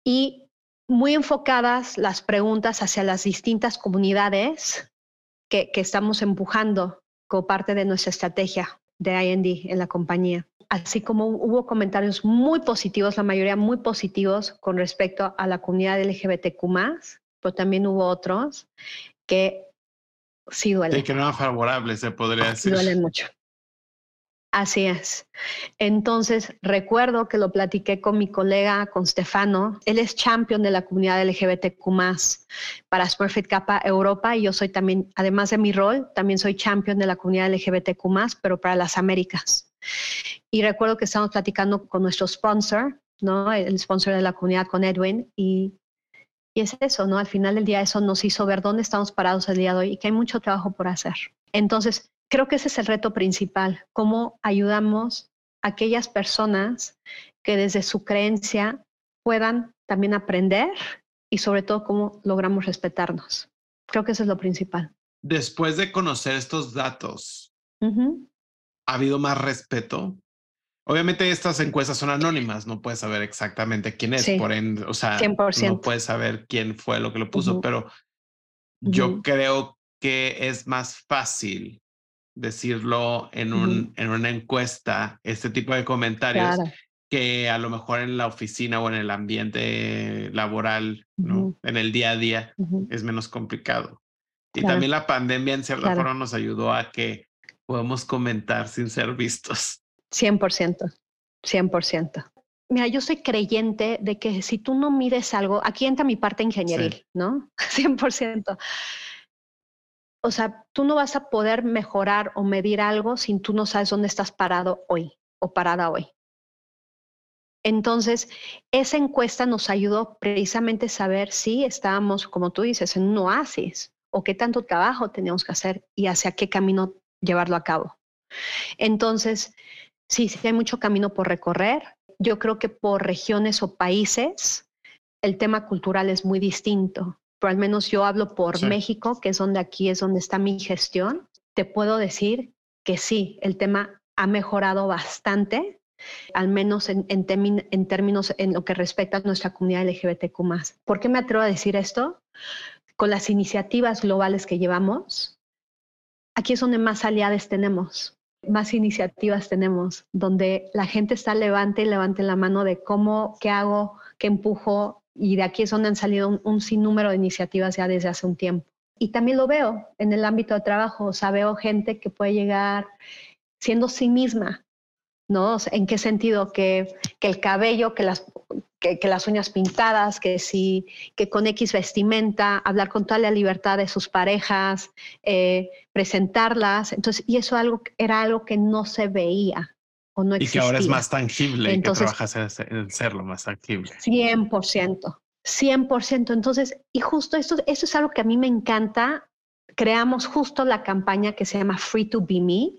Y 0.04 0.44
muy 0.88 1.14
enfocadas 1.16 1.98
las 1.98 2.22
preguntas 2.22 2.82
hacia 2.82 3.04
las 3.04 3.24
distintas 3.24 3.78
comunidades 3.78 4.92
que, 5.50 5.72
estamos 5.76 6.22
empujando 6.22 7.00
como 7.28 7.48
parte 7.48 7.76
de 7.76 7.86
nuestra 7.86 8.10
estrategia 8.10 8.80
de 9.00 9.24
IND 9.24 9.72
en 9.72 9.80
la 9.80 9.88
compañía. 9.88 10.48
Así 10.70 11.02
como 11.02 11.28
hubo 11.28 11.66
comentarios 11.66 12.26
muy 12.26 12.62
positivos, 12.62 13.18
la 13.18 13.24
mayoría 13.24 13.56
muy 13.56 13.78
positivos 13.78 14.54
con 14.60 14.78
respecto 14.78 15.36
a 15.38 15.48
la 15.48 15.60
comunidad 15.60 16.02
LGBTQ, 16.02 16.62
pero 17.40 17.54
también 17.54 17.88
hubo 17.88 18.06
otros 18.08 18.68
que 19.26 19.66
sí 20.48 20.74
duelen. 20.74 21.04
Que 21.04 21.14
no 21.14 21.22
eran 21.22 21.34
favorables, 21.34 22.00
se 22.00 22.12
podría 22.12 22.50
decir. 22.50 22.74
Duelen 22.74 23.02
mucho. 23.02 23.28
Así 24.56 24.86
es. 24.86 25.28
Entonces, 25.80 26.56
recuerdo 26.62 27.28
que 27.28 27.38
lo 27.38 27.52
platiqué 27.52 28.00
con 28.00 28.18
mi 28.18 28.32
colega, 28.32 28.86
con 28.86 29.06
Stefano. 29.06 29.82
Él 29.84 30.00
es 30.00 30.16
champion 30.16 30.64
de 30.64 30.72
la 30.72 30.84
comunidad 30.84 31.22
LGBTQ 31.26 31.84
para 32.88 33.10
Smurfit 33.10 33.48
Kappa 33.48 33.82
Europa 33.84 34.34
y 34.38 34.44
yo 34.44 34.54
soy 34.54 34.70
también, 34.70 35.12
además 35.16 35.50
de 35.50 35.58
mi 35.58 35.74
rol, 35.74 36.10
también 36.16 36.40
soy 36.40 36.56
champion 36.56 36.98
de 36.98 37.06
la 37.06 37.18
comunidad 37.18 37.52
LGBTQ 37.54 38.02
pero 38.42 38.62
para 38.62 38.78
las 38.78 38.98
Américas. 38.98 39.74
Y 40.52 40.62
recuerdo 40.62 40.98
que 40.98 41.06
estábamos 41.06 41.32
platicando 41.32 41.88
con 41.88 42.02
nuestro 42.02 42.28
sponsor, 42.28 43.00
¿no? 43.22 43.52
El 43.52 43.78
sponsor 43.80 44.14
de 44.14 44.22
la 44.22 44.34
comunidad, 44.34 44.68
con 44.68 44.84
Edwin, 44.84 45.32
y, 45.36 45.74
y 46.54 46.62
es 46.62 46.78
eso, 46.80 47.08
¿no? 47.08 47.18
Al 47.18 47.28
final 47.28 47.56
del 47.56 47.66
día 47.66 47.82
eso 47.82 48.02
nos 48.02 48.24
hizo 48.24 48.46
ver 48.46 48.62
dónde 48.62 48.82
estamos 48.82 49.12
parados 49.12 49.50
el 49.50 49.58
día 49.58 49.74
de 49.74 49.80
hoy 49.80 49.92
y 49.94 49.98
que 49.98 50.08
hay 50.08 50.14
mucho 50.14 50.40
trabajo 50.40 50.72
por 50.72 50.88
hacer. 50.88 51.16
Entonces, 51.52 52.12
creo 52.30 52.48
que 52.48 52.56
ese 52.56 52.68
es 52.68 52.78
el 52.78 52.86
reto 52.86 53.14
principal, 53.14 53.86
cómo 53.94 54.40
ayudamos 54.42 55.30
a 55.64 55.70
aquellas 55.70 56.08
personas 56.08 56.98
que 57.44 57.58
desde 57.58 57.84
su 57.84 58.04
creencia 58.04 58.84
puedan 59.24 59.74
también 59.88 60.14
aprender 60.14 60.70
y 61.32 61.40
sobre 61.40 61.64
todo 61.64 61.84
cómo 61.84 62.22
logramos 62.24 62.66
respetarnos. 62.66 63.50
Creo 63.88 64.04
que 64.04 64.14
eso 64.14 64.24
es 64.24 64.30
lo 64.30 64.38
principal. 64.38 64.94
Después 65.24 65.78
de 65.78 65.92
conocer 65.92 66.36
estos 66.36 66.74
datos, 66.74 67.52
¿ha 68.86 68.94
habido 68.94 69.20
más 69.20 69.38
respeto? 69.38 70.18
Obviamente 70.88 71.30
estas 71.32 71.60
encuestas 71.60 71.98
son 71.98 72.12
anónimas, 72.12 72.68
no 72.68 72.82
puedes 72.82 73.00
saber 73.00 73.24
exactamente 73.24 73.98
quién 73.98 74.14
es, 74.14 74.30
por 74.38 74.52
ende, 74.52 74.84
o 74.84 74.94
sea, 74.94 75.20
no 75.64 75.82
puedes 75.82 76.04
saber 76.04 76.46
quién 76.48 76.78
fue 76.78 77.00
lo 77.00 77.12
que 77.12 77.20
lo 77.20 77.32
puso, 77.32 77.60
pero 77.60 77.90
yo 78.82 79.24
creo 79.24 79.80
que 80.00 80.38
es 80.48 80.68
más 80.68 80.98
fácil 81.08 81.82
decirlo 82.36 83.30
en, 83.32 83.54
un, 83.54 83.94
en 83.96 84.10
una 84.10 84.30
encuesta, 84.30 85.20
este 85.24 85.50
tipo 85.50 85.74
de 85.74 85.86
comentarios, 85.86 86.60
que 87.10 87.50
a 87.50 87.58
lo 87.58 87.72
mejor 87.72 88.02
en 88.02 88.18
la 88.18 88.28
oficina 88.28 88.80
o 88.80 88.88
en 88.88 88.96
el 88.96 89.10
ambiente 89.10 90.30
laboral, 90.34 91.08
¿no? 91.18 91.56
en 91.64 91.78
el 91.78 91.92
día 91.92 92.12
a 92.12 92.18
día, 92.18 92.54
es 92.90 93.04
menos 93.04 93.28
complicado. 93.28 94.02
Y 94.54 94.62
también 94.62 94.92
la 94.92 95.08
pandemia 95.08 95.56
en 95.56 95.64
cierta 95.64 95.96
forma 95.96 96.14
nos 96.14 96.34
ayudó 96.34 96.74
a 96.74 96.92
que 96.92 97.28
podamos 97.66 98.06
comentar 98.06 98.68
sin 98.68 98.90
ser 98.90 99.14
vistos. 99.14 99.82
100%, 100.12 100.94
100%. 101.44 102.32
Mira, 102.70 102.88
yo 102.88 103.02
soy 103.02 103.18
creyente 103.22 104.00
de 104.02 104.18
que 104.18 104.42
si 104.42 104.58
tú 104.58 104.74
no 104.74 104.90
mides 104.90 105.34
algo, 105.34 105.62
aquí 105.64 105.86
entra 105.86 106.04
mi 106.04 106.16
parte 106.16 106.44
ingenieril, 106.44 107.06
¿no? 107.14 107.50
100%. 107.58 108.58
o 110.24 110.32
sea, 110.32 110.66
tú 110.74 110.84
no 110.84 110.96
vas 110.96 111.16
a 111.16 111.30
poder 111.30 111.64
mejorar 111.64 112.32
o 112.36 112.44
medir 112.44 112.82
algo 112.82 113.18
si 113.18 113.40
tú 113.40 113.54
no 113.54 113.66
sabes 113.66 113.90
dónde 113.92 114.08
estás 114.08 114.32
parado 114.32 114.84
hoy 114.88 115.14
o 115.40 115.54
parada 115.54 115.92
hoy. 115.92 116.08
Entonces, 117.64 118.30
esa 118.72 118.98
encuesta 118.98 119.46
nos 119.48 119.72
ayudó 119.72 120.18
precisamente 120.20 120.86
a 120.86 120.90
saber 120.90 121.32
si 121.32 121.66
estábamos, 121.66 122.28
como 122.28 122.52
tú 122.52 122.62
dices, 122.62 122.96
en 122.96 123.04
un 123.04 123.18
oasis 123.18 123.92
o 124.12 124.24
qué 124.24 124.36
tanto 124.36 124.64
trabajo 124.64 125.10
teníamos 125.10 125.44
que 125.44 125.52
hacer 125.52 125.88
y 125.96 126.08
hacia 126.08 126.34
qué 126.34 126.48
camino 126.48 126.94
llevarlo 127.26 127.56
a 127.56 127.64
cabo. 127.64 127.98
Entonces, 128.78 129.54
sí, 130.10 130.30
sí 130.30 130.40
hay 130.48 130.54
mucho 130.54 130.80
camino 130.80 131.14
por 131.14 131.28
recorrer. 131.28 131.84
Yo 132.20 132.40
creo 132.40 132.60
que 132.60 132.70
por 132.70 133.06
regiones 133.06 133.62
o 133.64 133.76
países 133.76 134.70
el 135.22 135.38
tema 135.38 135.68
cultural 135.68 136.10
es 136.10 136.24
muy 136.24 136.40
distinto 136.40 137.20
pero 137.40 137.52
al 137.52 137.58
menos 137.58 137.90
yo 137.92 138.06
hablo 138.06 138.34
por 138.34 138.64
México, 138.66 139.20
que 139.20 139.30
es 139.30 139.38
donde 139.38 139.60
aquí 139.60 139.90
es 139.90 140.00
donde 140.00 140.20
está 140.20 140.40
mi 140.40 140.60
gestión, 140.60 141.28
te 141.54 141.66
puedo 141.66 141.98
decir 141.98 142.54
que 142.84 142.98
sí, 142.98 143.38
el 143.42 143.58
tema 143.58 144.02
ha 144.16 144.28
mejorado 144.28 144.88
bastante, 144.88 145.80
al 146.34 146.48
menos 146.48 146.90
en, 146.90 147.06
en, 147.08 147.68
en 147.70 147.88
términos 147.88 148.34
en 148.38 148.54
lo 148.54 148.66
que 148.66 148.74
respecta 148.74 149.18
a 149.18 149.22
nuestra 149.22 149.54
comunidad 149.54 149.88
LGBTQ. 149.88 150.40
¿Por 150.86 151.00
qué 151.00 151.10
me 151.10 151.20
atrevo 151.20 151.44
a 151.44 151.48
decir 151.48 151.76
esto? 151.76 152.22
Con 152.96 153.10
las 153.10 153.30
iniciativas 153.30 154.02
globales 154.02 154.46
que 154.46 154.58
llevamos, 154.58 155.35
aquí 156.36 156.54
es 156.54 156.60
donde 156.60 156.78
más 156.78 157.06
aliados 157.06 157.48
tenemos, 157.50 158.18
más 158.48 158.74
iniciativas 158.74 159.50
tenemos, 159.50 160.06
donde 160.12 160.70
la 160.74 160.86
gente 160.86 161.14
está 161.14 161.34
levante 161.34 161.82
y 161.82 161.86
levante 161.86 162.24
la 162.24 162.36
mano 162.36 162.64
de 162.64 162.84
cómo, 162.84 163.38
qué 163.40 163.50
hago, 163.50 163.98
qué 164.18 164.28
empujo, 164.28 165.02
y 165.16 165.38
de 165.38 165.44
aquí 165.44 165.64
es 165.64 165.70
donde 165.70 165.88
han 165.88 165.96
salido 165.96 166.42
un, 166.44 166.62
sinnúmero 166.62 167.10
de 167.10 167.16
iniciativas 167.16 167.78
ya 167.78 167.88
desde 167.88 168.10
hace 168.10 168.28
un 168.28 168.36
tiempo. 168.36 168.68
Y 169.00 169.10
también 169.10 169.38
lo 169.38 169.48
veo 169.48 169.88
en 169.98 170.14
el 170.14 170.26
ámbito 170.26 170.54
de 170.54 170.62
trabajo, 170.62 171.06
o 171.06 171.14
sea, 171.14 171.32
veo 171.32 171.56
gente 171.56 172.00
que 172.00 172.10
puede 172.10 172.34
llegar 172.34 172.88
siendo 173.60 173.88
sí 173.88 174.10
misma, 174.10 174.65
¿no? 175.28 175.58
¿En 175.72 175.88
qué 175.88 175.98
sentido? 175.98 176.52
Que, 176.52 176.96
que 177.20 177.28
el 177.28 177.40
cabello, 177.40 177.94
que 177.94 178.04
las, 178.04 178.26
que, 178.80 179.00
las 179.08 179.28
uñas 179.28 179.50
pintadas, 179.50 180.20
que 180.20 180.40
sí, 180.40 180.86
que 181.16 181.30
con 181.30 181.48
X 181.48 181.74
vestimenta, 181.74 182.58
hablar 182.60 182.90
con 182.90 183.06
toda 183.06 183.20
la 183.20 183.32
libertad 183.32 183.78
de 183.78 183.88
sus 183.88 184.10
parejas, 184.10 184.92
eh, 185.24 185.70
presentarlas. 185.94 186.94
Entonces, 186.94 187.24
y 187.28 187.38
eso 187.38 187.56
algo, 187.56 187.82
era 187.98 188.22
algo 188.22 188.46
que 188.46 188.58
no 188.58 188.86
se 188.86 189.08
veía 189.08 189.76
y 190.40 190.48
que 190.48 190.60
ahora 190.60 190.80
es 190.80 190.88
más 190.88 191.10
tangible 191.10 191.74
Entonces, 191.74 192.08
que 192.08 192.16
trabajas 192.16 192.60
en 192.60 192.90
serlo 192.90 193.24
más 193.24 193.44
tangible. 193.44 193.92
100%, 194.00 195.18
100%. 195.44 196.34
Entonces, 196.34 196.78
y 196.94 197.02
justo 197.02 197.36
esto, 197.36 197.58
esto 197.68 197.86
es 197.86 197.96
algo 197.96 198.10
que 198.12 198.22
a 198.22 198.24
mí 198.24 198.38
me 198.38 198.48
encanta. 198.48 199.28
Creamos 199.76 200.26
justo 200.26 200.64
la 200.64 200.84
campaña 200.84 201.34
que 201.34 201.46
se 201.46 201.58
llama 201.58 201.78
Free 201.78 202.06
to 202.06 202.22
Be 202.22 202.40
Me, 202.40 202.70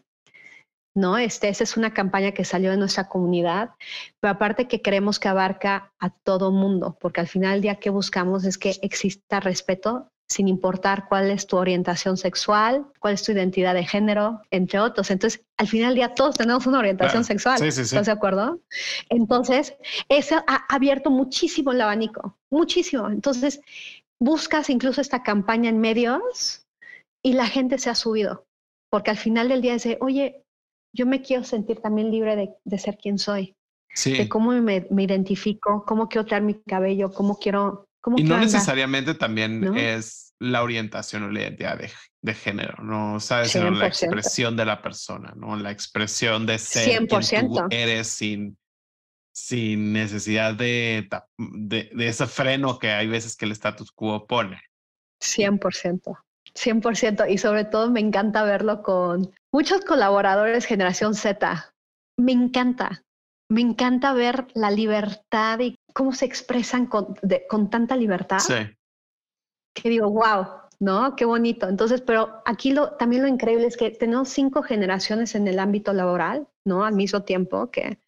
¿no? 0.96 1.18
Este, 1.18 1.48
esa 1.48 1.64
es 1.64 1.76
una 1.76 1.92
campaña 1.92 2.32
que 2.32 2.44
salió 2.44 2.70
de 2.70 2.76
nuestra 2.76 3.08
comunidad, 3.08 3.70
pero 4.20 4.32
aparte 4.32 4.68
que 4.68 4.82
creemos 4.82 5.18
que 5.18 5.28
abarca 5.28 5.92
a 5.98 6.10
todo 6.10 6.50
mundo, 6.50 6.96
porque 7.00 7.20
al 7.20 7.28
final 7.28 7.56
el 7.56 7.60
día 7.60 7.76
que 7.76 7.90
buscamos 7.90 8.44
es 8.44 8.58
que 8.58 8.76
exista 8.82 9.40
respeto 9.40 10.10
sin 10.28 10.48
importar 10.48 11.06
cuál 11.08 11.30
es 11.30 11.46
tu 11.46 11.56
orientación 11.56 12.16
sexual, 12.16 12.86
cuál 12.98 13.14
es 13.14 13.22
tu 13.22 13.30
identidad 13.30 13.74
de 13.74 13.84
género, 13.84 14.42
entre 14.50 14.80
otros. 14.80 15.10
Entonces, 15.10 15.44
al 15.56 15.68
final 15.68 15.90
del 15.90 15.96
día 15.96 16.14
todos 16.14 16.36
tenemos 16.36 16.66
una 16.66 16.80
orientación 16.80 17.22
sexual. 17.22 17.62
¿Estás 17.62 18.06
de 18.06 18.12
acuerdo? 18.12 18.60
Entonces, 19.08 19.74
eso 20.08 20.42
ha 20.48 20.66
abierto 20.68 21.10
muchísimo 21.10 21.72
el 21.72 21.80
abanico, 21.80 22.36
muchísimo. 22.50 23.08
Entonces, 23.08 23.60
buscas 24.20 24.68
incluso 24.68 25.00
esta 25.00 25.22
campaña 25.22 25.70
en 25.70 25.78
medios 25.78 26.66
y 27.24 27.34
la 27.34 27.46
gente 27.46 27.78
se 27.78 27.90
ha 27.90 27.94
subido, 27.94 28.46
porque 28.90 29.10
al 29.10 29.16
final 29.16 29.48
del 29.48 29.60
día 29.60 29.74
dice, 29.74 29.98
oye, 30.00 30.42
yo 30.96 31.06
me 31.06 31.22
quiero 31.22 31.44
sentir 31.44 31.80
también 31.80 32.10
libre 32.10 32.56
de, 32.64 32.78
ser 32.78 32.96
quien 32.96 33.18
soy, 33.18 33.54
de 34.04 34.28
cómo 34.28 34.52
me, 34.52 34.86
me, 34.90 35.02
identifico, 35.02 35.84
cómo 35.86 36.08
quiero 36.08 36.26
traer 36.26 36.42
mi 36.42 36.54
cabello, 36.62 37.12
cómo 37.12 37.38
quiero 37.38 37.86
¿Cómo 38.00 38.18
y 38.18 38.22
no 38.22 38.38
necesariamente 38.38 39.14
también 39.14 39.60
¿No? 39.60 39.74
es 39.74 40.32
la 40.38 40.62
orientación 40.62 41.24
o 41.24 41.30
la 41.30 41.40
identidad 41.40 41.76
de, 41.76 41.90
de 42.22 42.34
género, 42.34 42.82
no 42.82 43.18
sabes, 43.18 43.50
sino 43.50 43.68
la 43.72 43.86
100%. 43.86 43.88
expresión 43.88 44.56
de 44.56 44.64
la 44.64 44.80
persona, 44.80 45.34
¿no? 45.36 45.56
La 45.56 45.72
expresión 45.72 46.46
de 46.46 46.58
ser 46.58 46.84
quien 46.84 47.08
tú 47.08 47.16
100%. 47.16 47.66
eres 47.70 48.06
sin, 48.06 48.56
sin 49.34 49.92
necesidad 49.92 50.54
de, 50.54 51.08
de, 51.36 51.90
de 51.92 52.08
ese 52.08 52.28
freno 52.28 52.78
que 52.78 52.90
hay 52.90 53.08
veces 53.08 53.34
que 53.34 53.44
el 53.44 53.52
status 53.52 53.90
quo 53.90 54.24
pone. 54.24 54.60
100%. 55.20 56.16
100%. 56.56 57.26
Y 57.28 57.38
sobre 57.38 57.64
todo 57.64 57.90
me 57.90 58.00
encanta 58.00 58.42
verlo 58.44 58.82
con 58.82 59.32
muchos 59.52 59.84
colaboradores 59.84 60.64
generación 60.64 61.14
Z. 61.14 61.72
Me 62.18 62.32
encanta. 62.32 63.02
Me 63.48 63.60
encanta 63.60 64.12
ver 64.12 64.48
la 64.54 64.70
libertad 64.70 65.60
y 65.60 65.76
cómo 65.92 66.12
se 66.12 66.24
expresan 66.24 66.86
con, 66.86 67.16
de- 67.22 67.46
con 67.46 67.70
tanta 67.70 67.94
libertad. 67.94 68.40
Sí, 68.40 68.54
que 69.74 69.88
digo, 69.88 70.10
wow, 70.10 70.46
¿no? 70.80 71.14
Qué 71.14 71.24
bonito. 71.24 71.68
Entonces, 71.68 72.00
pero 72.00 72.42
aquí 72.44 72.72
lo, 72.72 72.92
también 72.92 73.22
lo 73.22 73.28
increíble 73.28 73.66
es 73.66 73.76
que 73.76 73.90
tenemos 73.90 74.30
cinco 74.30 74.62
generaciones 74.62 75.34
en 75.34 75.46
el 75.46 75.58
ámbito 75.58 75.92
laboral, 75.92 76.48
¿no? 76.64 76.84
Al 76.84 76.94
mismo 76.94 77.22
tiempo 77.22 77.70
que 77.70 77.98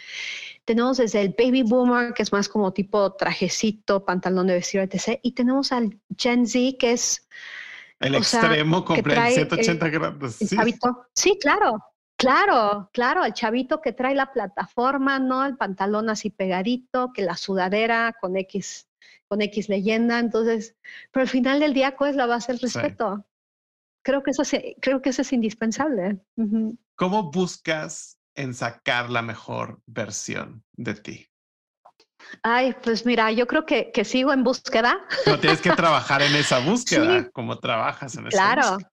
tenemos 0.65 0.97
desde 0.97 1.21
el 1.21 1.35
baby 1.39 1.63
boomer, 1.63 2.13
que 2.15 2.23
es 2.23 2.33
más 2.33 2.49
como 2.49 2.73
tipo 2.73 3.13
trajecito, 3.13 4.05
pantalón 4.05 4.49
de 4.49 4.55
vestir, 4.55 4.81
etc. 4.81 5.21
Y 5.23 5.33
tenemos 5.33 5.71
al 5.73 5.99
Gen 6.19 6.47
Z, 6.47 6.77
que 6.79 6.93
es 6.93 7.29
el 8.01 8.15
O 8.15 8.23
sea, 8.23 8.41
extremo 8.43 8.85
completo, 8.85 9.21
trae, 9.21 9.35
180 9.35 9.89
grados. 9.89 10.35
Sí. 10.37 10.57
chavito. 10.57 11.07
Sí, 11.15 11.39
claro. 11.41 11.83
Claro, 12.17 12.91
claro, 12.93 13.25
el 13.25 13.33
chavito 13.33 13.81
que 13.81 13.93
trae 13.93 14.15
la 14.17 14.33
plataforma, 14.33 15.21
¿no? 15.21 15.47
El 15.47 15.57
pantalón 15.57 16.11
así 16.11 16.31
pegadito, 16.31 17.13
que 17.13 17.23
la 17.23 17.37
sudadera 17.37 18.13
con 18.21 18.37
X, 18.37 18.89
con 19.29 19.41
X 19.41 19.69
leyenda. 19.69 20.19
Entonces, 20.19 20.75
pero 21.13 21.23
al 21.23 21.29
final 21.29 21.61
del 21.61 21.75
día, 21.75 21.95
¿cuál 21.95 22.11
es 22.11 22.17
la 22.17 22.27
base 22.27 22.51
del 22.51 22.59
Sí. 22.59 22.67
respeto? 22.67 23.25
Creo 24.05 24.25
que 24.25 24.33
eso 24.33 24.43
es, 24.43 24.53
creo 24.81 25.01
que 25.01 25.11
eso 25.11 25.23
es 25.23 25.33
indispensable. 25.33 26.19
¿Cómo 26.97 27.31
buscas 27.31 28.19
en 28.35 28.53
sacar 28.53 29.11
la 29.11 29.23
mejor 29.23 29.81
versión 29.87 30.65
de 30.73 30.95
ti? 30.95 31.28
Ay, 32.43 32.75
pues 32.83 33.05
mira, 33.07 33.31
yo 33.33 33.47
creo 33.47 33.65
que, 33.67 33.91
que 33.93 34.05
sigo 34.05 34.33
en 34.33 34.45
búsqueda. 34.45 34.99
No 35.27 35.39
tienes 35.41 35.61
que 35.61 35.71
trabajar 35.73 36.23
en 36.23 36.35
esa 36.35 36.59
búsqueda, 36.65 37.21
Sí. 37.23 37.31
como 37.33 37.59
trabajas 37.59 38.15
en 38.17 38.27
esa 38.29 38.37
Claro, 38.37 38.71
búsqueda. 38.73 38.91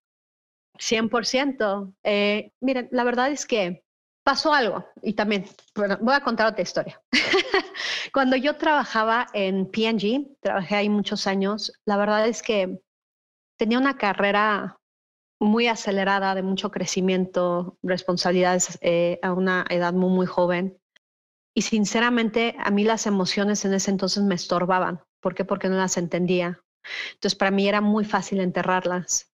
100%. 0.79 1.93
Eh, 2.03 2.51
miren, 2.61 2.89
la 2.91 3.03
verdad 3.03 3.31
es 3.31 3.45
que 3.45 3.83
pasó 4.25 4.53
algo 4.53 4.85
y 5.01 5.13
también, 5.13 5.45
bueno, 5.75 5.97
voy 6.01 6.15
a 6.15 6.21
contar 6.21 6.47
otra 6.47 6.63
historia. 6.63 7.01
Cuando 8.13 8.35
yo 8.35 8.57
trabajaba 8.57 9.27
en 9.33 9.67
P&G, 9.69 10.37
trabajé 10.41 10.75
ahí 10.75 10.89
muchos 10.89 11.27
años, 11.27 11.71
la 11.85 11.97
verdad 11.97 12.27
es 12.27 12.41
que 12.41 12.79
tenía 13.57 13.77
una 13.77 13.97
carrera 13.97 14.77
muy 15.39 15.67
acelerada, 15.67 16.33
de 16.33 16.41
mucho 16.41 16.71
crecimiento, 16.71 17.77
responsabilidades 17.83 18.77
eh, 18.81 19.19
a 19.21 19.33
una 19.33 19.65
edad 19.69 19.93
muy, 19.93 20.09
muy 20.09 20.25
joven. 20.25 20.77
Y 21.55 21.63
sinceramente, 21.63 22.55
a 22.59 22.69
mí 22.69 22.83
las 22.83 23.07
emociones 23.07 23.65
en 23.65 23.73
ese 23.73 23.89
entonces 23.89 24.21
me 24.23 24.35
estorbaban. 24.35 25.01
¿Por 25.21 25.33
qué? 25.33 25.45
Porque 25.45 25.69
no 25.69 25.77
las 25.77 25.97
entendía. 25.97 26.61
Entonces, 27.13 27.35
para 27.35 27.49
mí 27.49 27.67
era 27.67 27.81
muy 27.81 28.05
fácil 28.05 28.41
enterrarlas. 28.41 29.31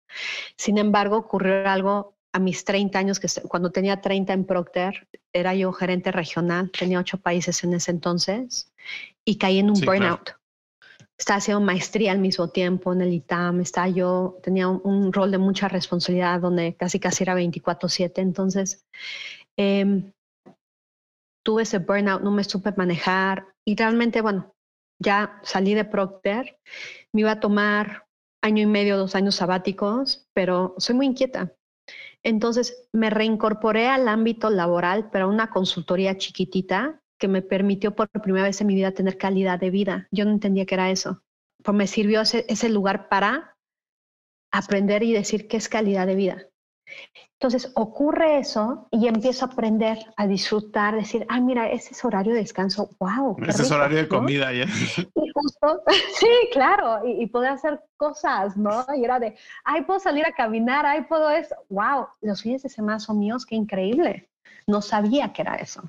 Sin 0.55 0.77
embargo, 0.77 1.17
ocurrió 1.17 1.67
algo 1.67 2.15
a 2.33 2.39
mis 2.39 2.63
30 2.63 2.99
años, 2.99 3.19
que 3.19 3.27
cuando 3.47 3.71
tenía 3.71 3.99
30 3.99 4.33
en 4.33 4.45
Procter, 4.45 5.07
era 5.33 5.53
yo 5.55 5.73
gerente 5.73 6.11
regional, 6.11 6.71
tenía 6.71 6.99
ocho 6.99 7.17
países 7.17 7.63
en 7.63 7.73
ese 7.73 7.91
entonces, 7.91 8.71
y 9.25 9.37
caí 9.37 9.59
en 9.59 9.69
un 9.69 9.75
Sí, 9.75 9.81
claro. 9.81 9.99
burnout. 9.99 10.29
Estaba 11.17 11.37
haciendo 11.37 11.61
maestría 11.61 12.13
al 12.13 12.19
mismo 12.19 12.47
tiempo 12.49 12.93
en 12.93 13.01
el 13.01 13.13
ITAM, 13.13 13.61
estaba 13.61 13.89
yo, 13.89 14.37
tenía 14.41 14.67
un, 14.67 14.81
un 14.83 15.13
rol 15.13 15.29
de 15.29 15.37
mucha 15.37 15.67
responsabilidad 15.67 16.39
donde 16.39 16.75
casi 16.75 16.99
casi 16.99 17.23
era 17.23 17.35
24/7, 17.35 18.21
entonces 18.21 18.85
em, 19.57 20.11
tuve 21.43 21.63
ese 21.63 21.79
burnout, 21.79 22.21
no 22.21 22.31
me 22.31 22.43
supe 22.43 22.73
manejar 22.75 23.47
y 23.65 23.75
realmente, 23.75 24.21
bueno, 24.21 24.55
ya 24.99 25.39
salí 25.43 25.73
de 25.73 25.85
Procter, 25.85 26.59
me 27.11 27.21
iba 27.21 27.31
a 27.31 27.39
tomar 27.39 28.05
año 28.43 28.63
y 28.63 28.67
medio, 28.67 28.97
dos 28.97 29.15
años 29.15 29.35
sabáticos, 29.35 30.27
pero 30.33 30.75
soy 30.77 30.95
muy 30.95 31.05
inquieta. 31.05 31.53
Entonces 32.23 32.87
me 32.91 33.09
reincorporé 33.09 33.87
al 33.87 34.07
ámbito 34.07 34.49
laboral, 34.49 35.09
pero 35.11 35.25
a 35.25 35.29
una 35.29 35.49
consultoría 35.49 36.17
chiquitita 36.17 37.01
que 37.19 37.27
me 37.27 37.41
permitió 37.41 37.95
por 37.95 38.09
primera 38.09 38.45
vez 38.45 38.61
en 38.61 38.67
mi 38.67 38.75
vida 38.75 38.91
tener 38.91 39.17
calidad 39.17 39.59
de 39.59 39.69
vida. 39.69 40.07
Yo 40.11 40.25
no 40.25 40.31
entendía 40.31 40.65
qué 40.65 40.75
era 40.75 40.91
eso. 40.91 41.23
Pues 41.63 41.75
me 41.75 41.87
sirvió 41.87 42.21
ese, 42.21 42.45
ese 42.47 42.69
lugar 42.69 43.09
para 43.09 43.57
aprender 44.51 45.03
y 45.03 45.13
decir 45.13 45.47
qué 45.47 45.57
es 45.57 45.69
calidad 45.69 46.07
de 46.07 46.15
vida. 46.15 46.50
Entonces 47.33 47.71
ocurre 47.75 48.37
eso 48.37 48.87
y 48.91 49.07
empiezo 49.07 49.45
a 49.45 49.47
aprender 49.49 49.97
a 50.15 50.27
disfrutar, 50.27 50.95
decir, 50.95 51.25
ay, 51.27 51.41
mira, 51.41 51.69
ese 51.71 51.93
es 51.93 52.05
horario 52.05 52.33
de 52.33 52.39
descanso, 52.39 52.89
wow. 52.99 53.35
Ese 53.41 53.63
es 53.63 53.69
rico", 53.69 53.75
horario 53.75 53.97
de 53.97 54.07
comida 54.07 54.53
ya. 54.53 54.65
Y 54.65 55.31
justo, 55.33 55.83
sí, 56.19 56.27
claro, 56.51 57.05
y, 57.07 57.23
y 57.23 57.27
poder 57.27 57.51
hacer 57.51 57.81
cosas, 57.97 58.55
¿no? 58.57 58.85
Y 58.95 59.03
era 59.03 59.19
de, 59.19 59.35
ay, 59.63 59.81
puedo 59.81 59.99
salir 59.99 60.25
a 60.25 60.33
caminar, 60.33 60.85
ay, 60.85 61.01
puedo 61.03 61.31
eso. 61.31 61.55
Wow, 61.69 62.09
los 62.21 62.43
fines 62.43 62.61
de 62.61 62.69
semana 62.69 62.99
son 62.99 63.17
míos, 63.17 63.45
qué 63.45 63.55
increíble. 63.55 64.29
No 64.67 64.81
sabía 64.81 65.33
que 65.33 65.41
era 65.41 65.55
eso. 65.55 65.81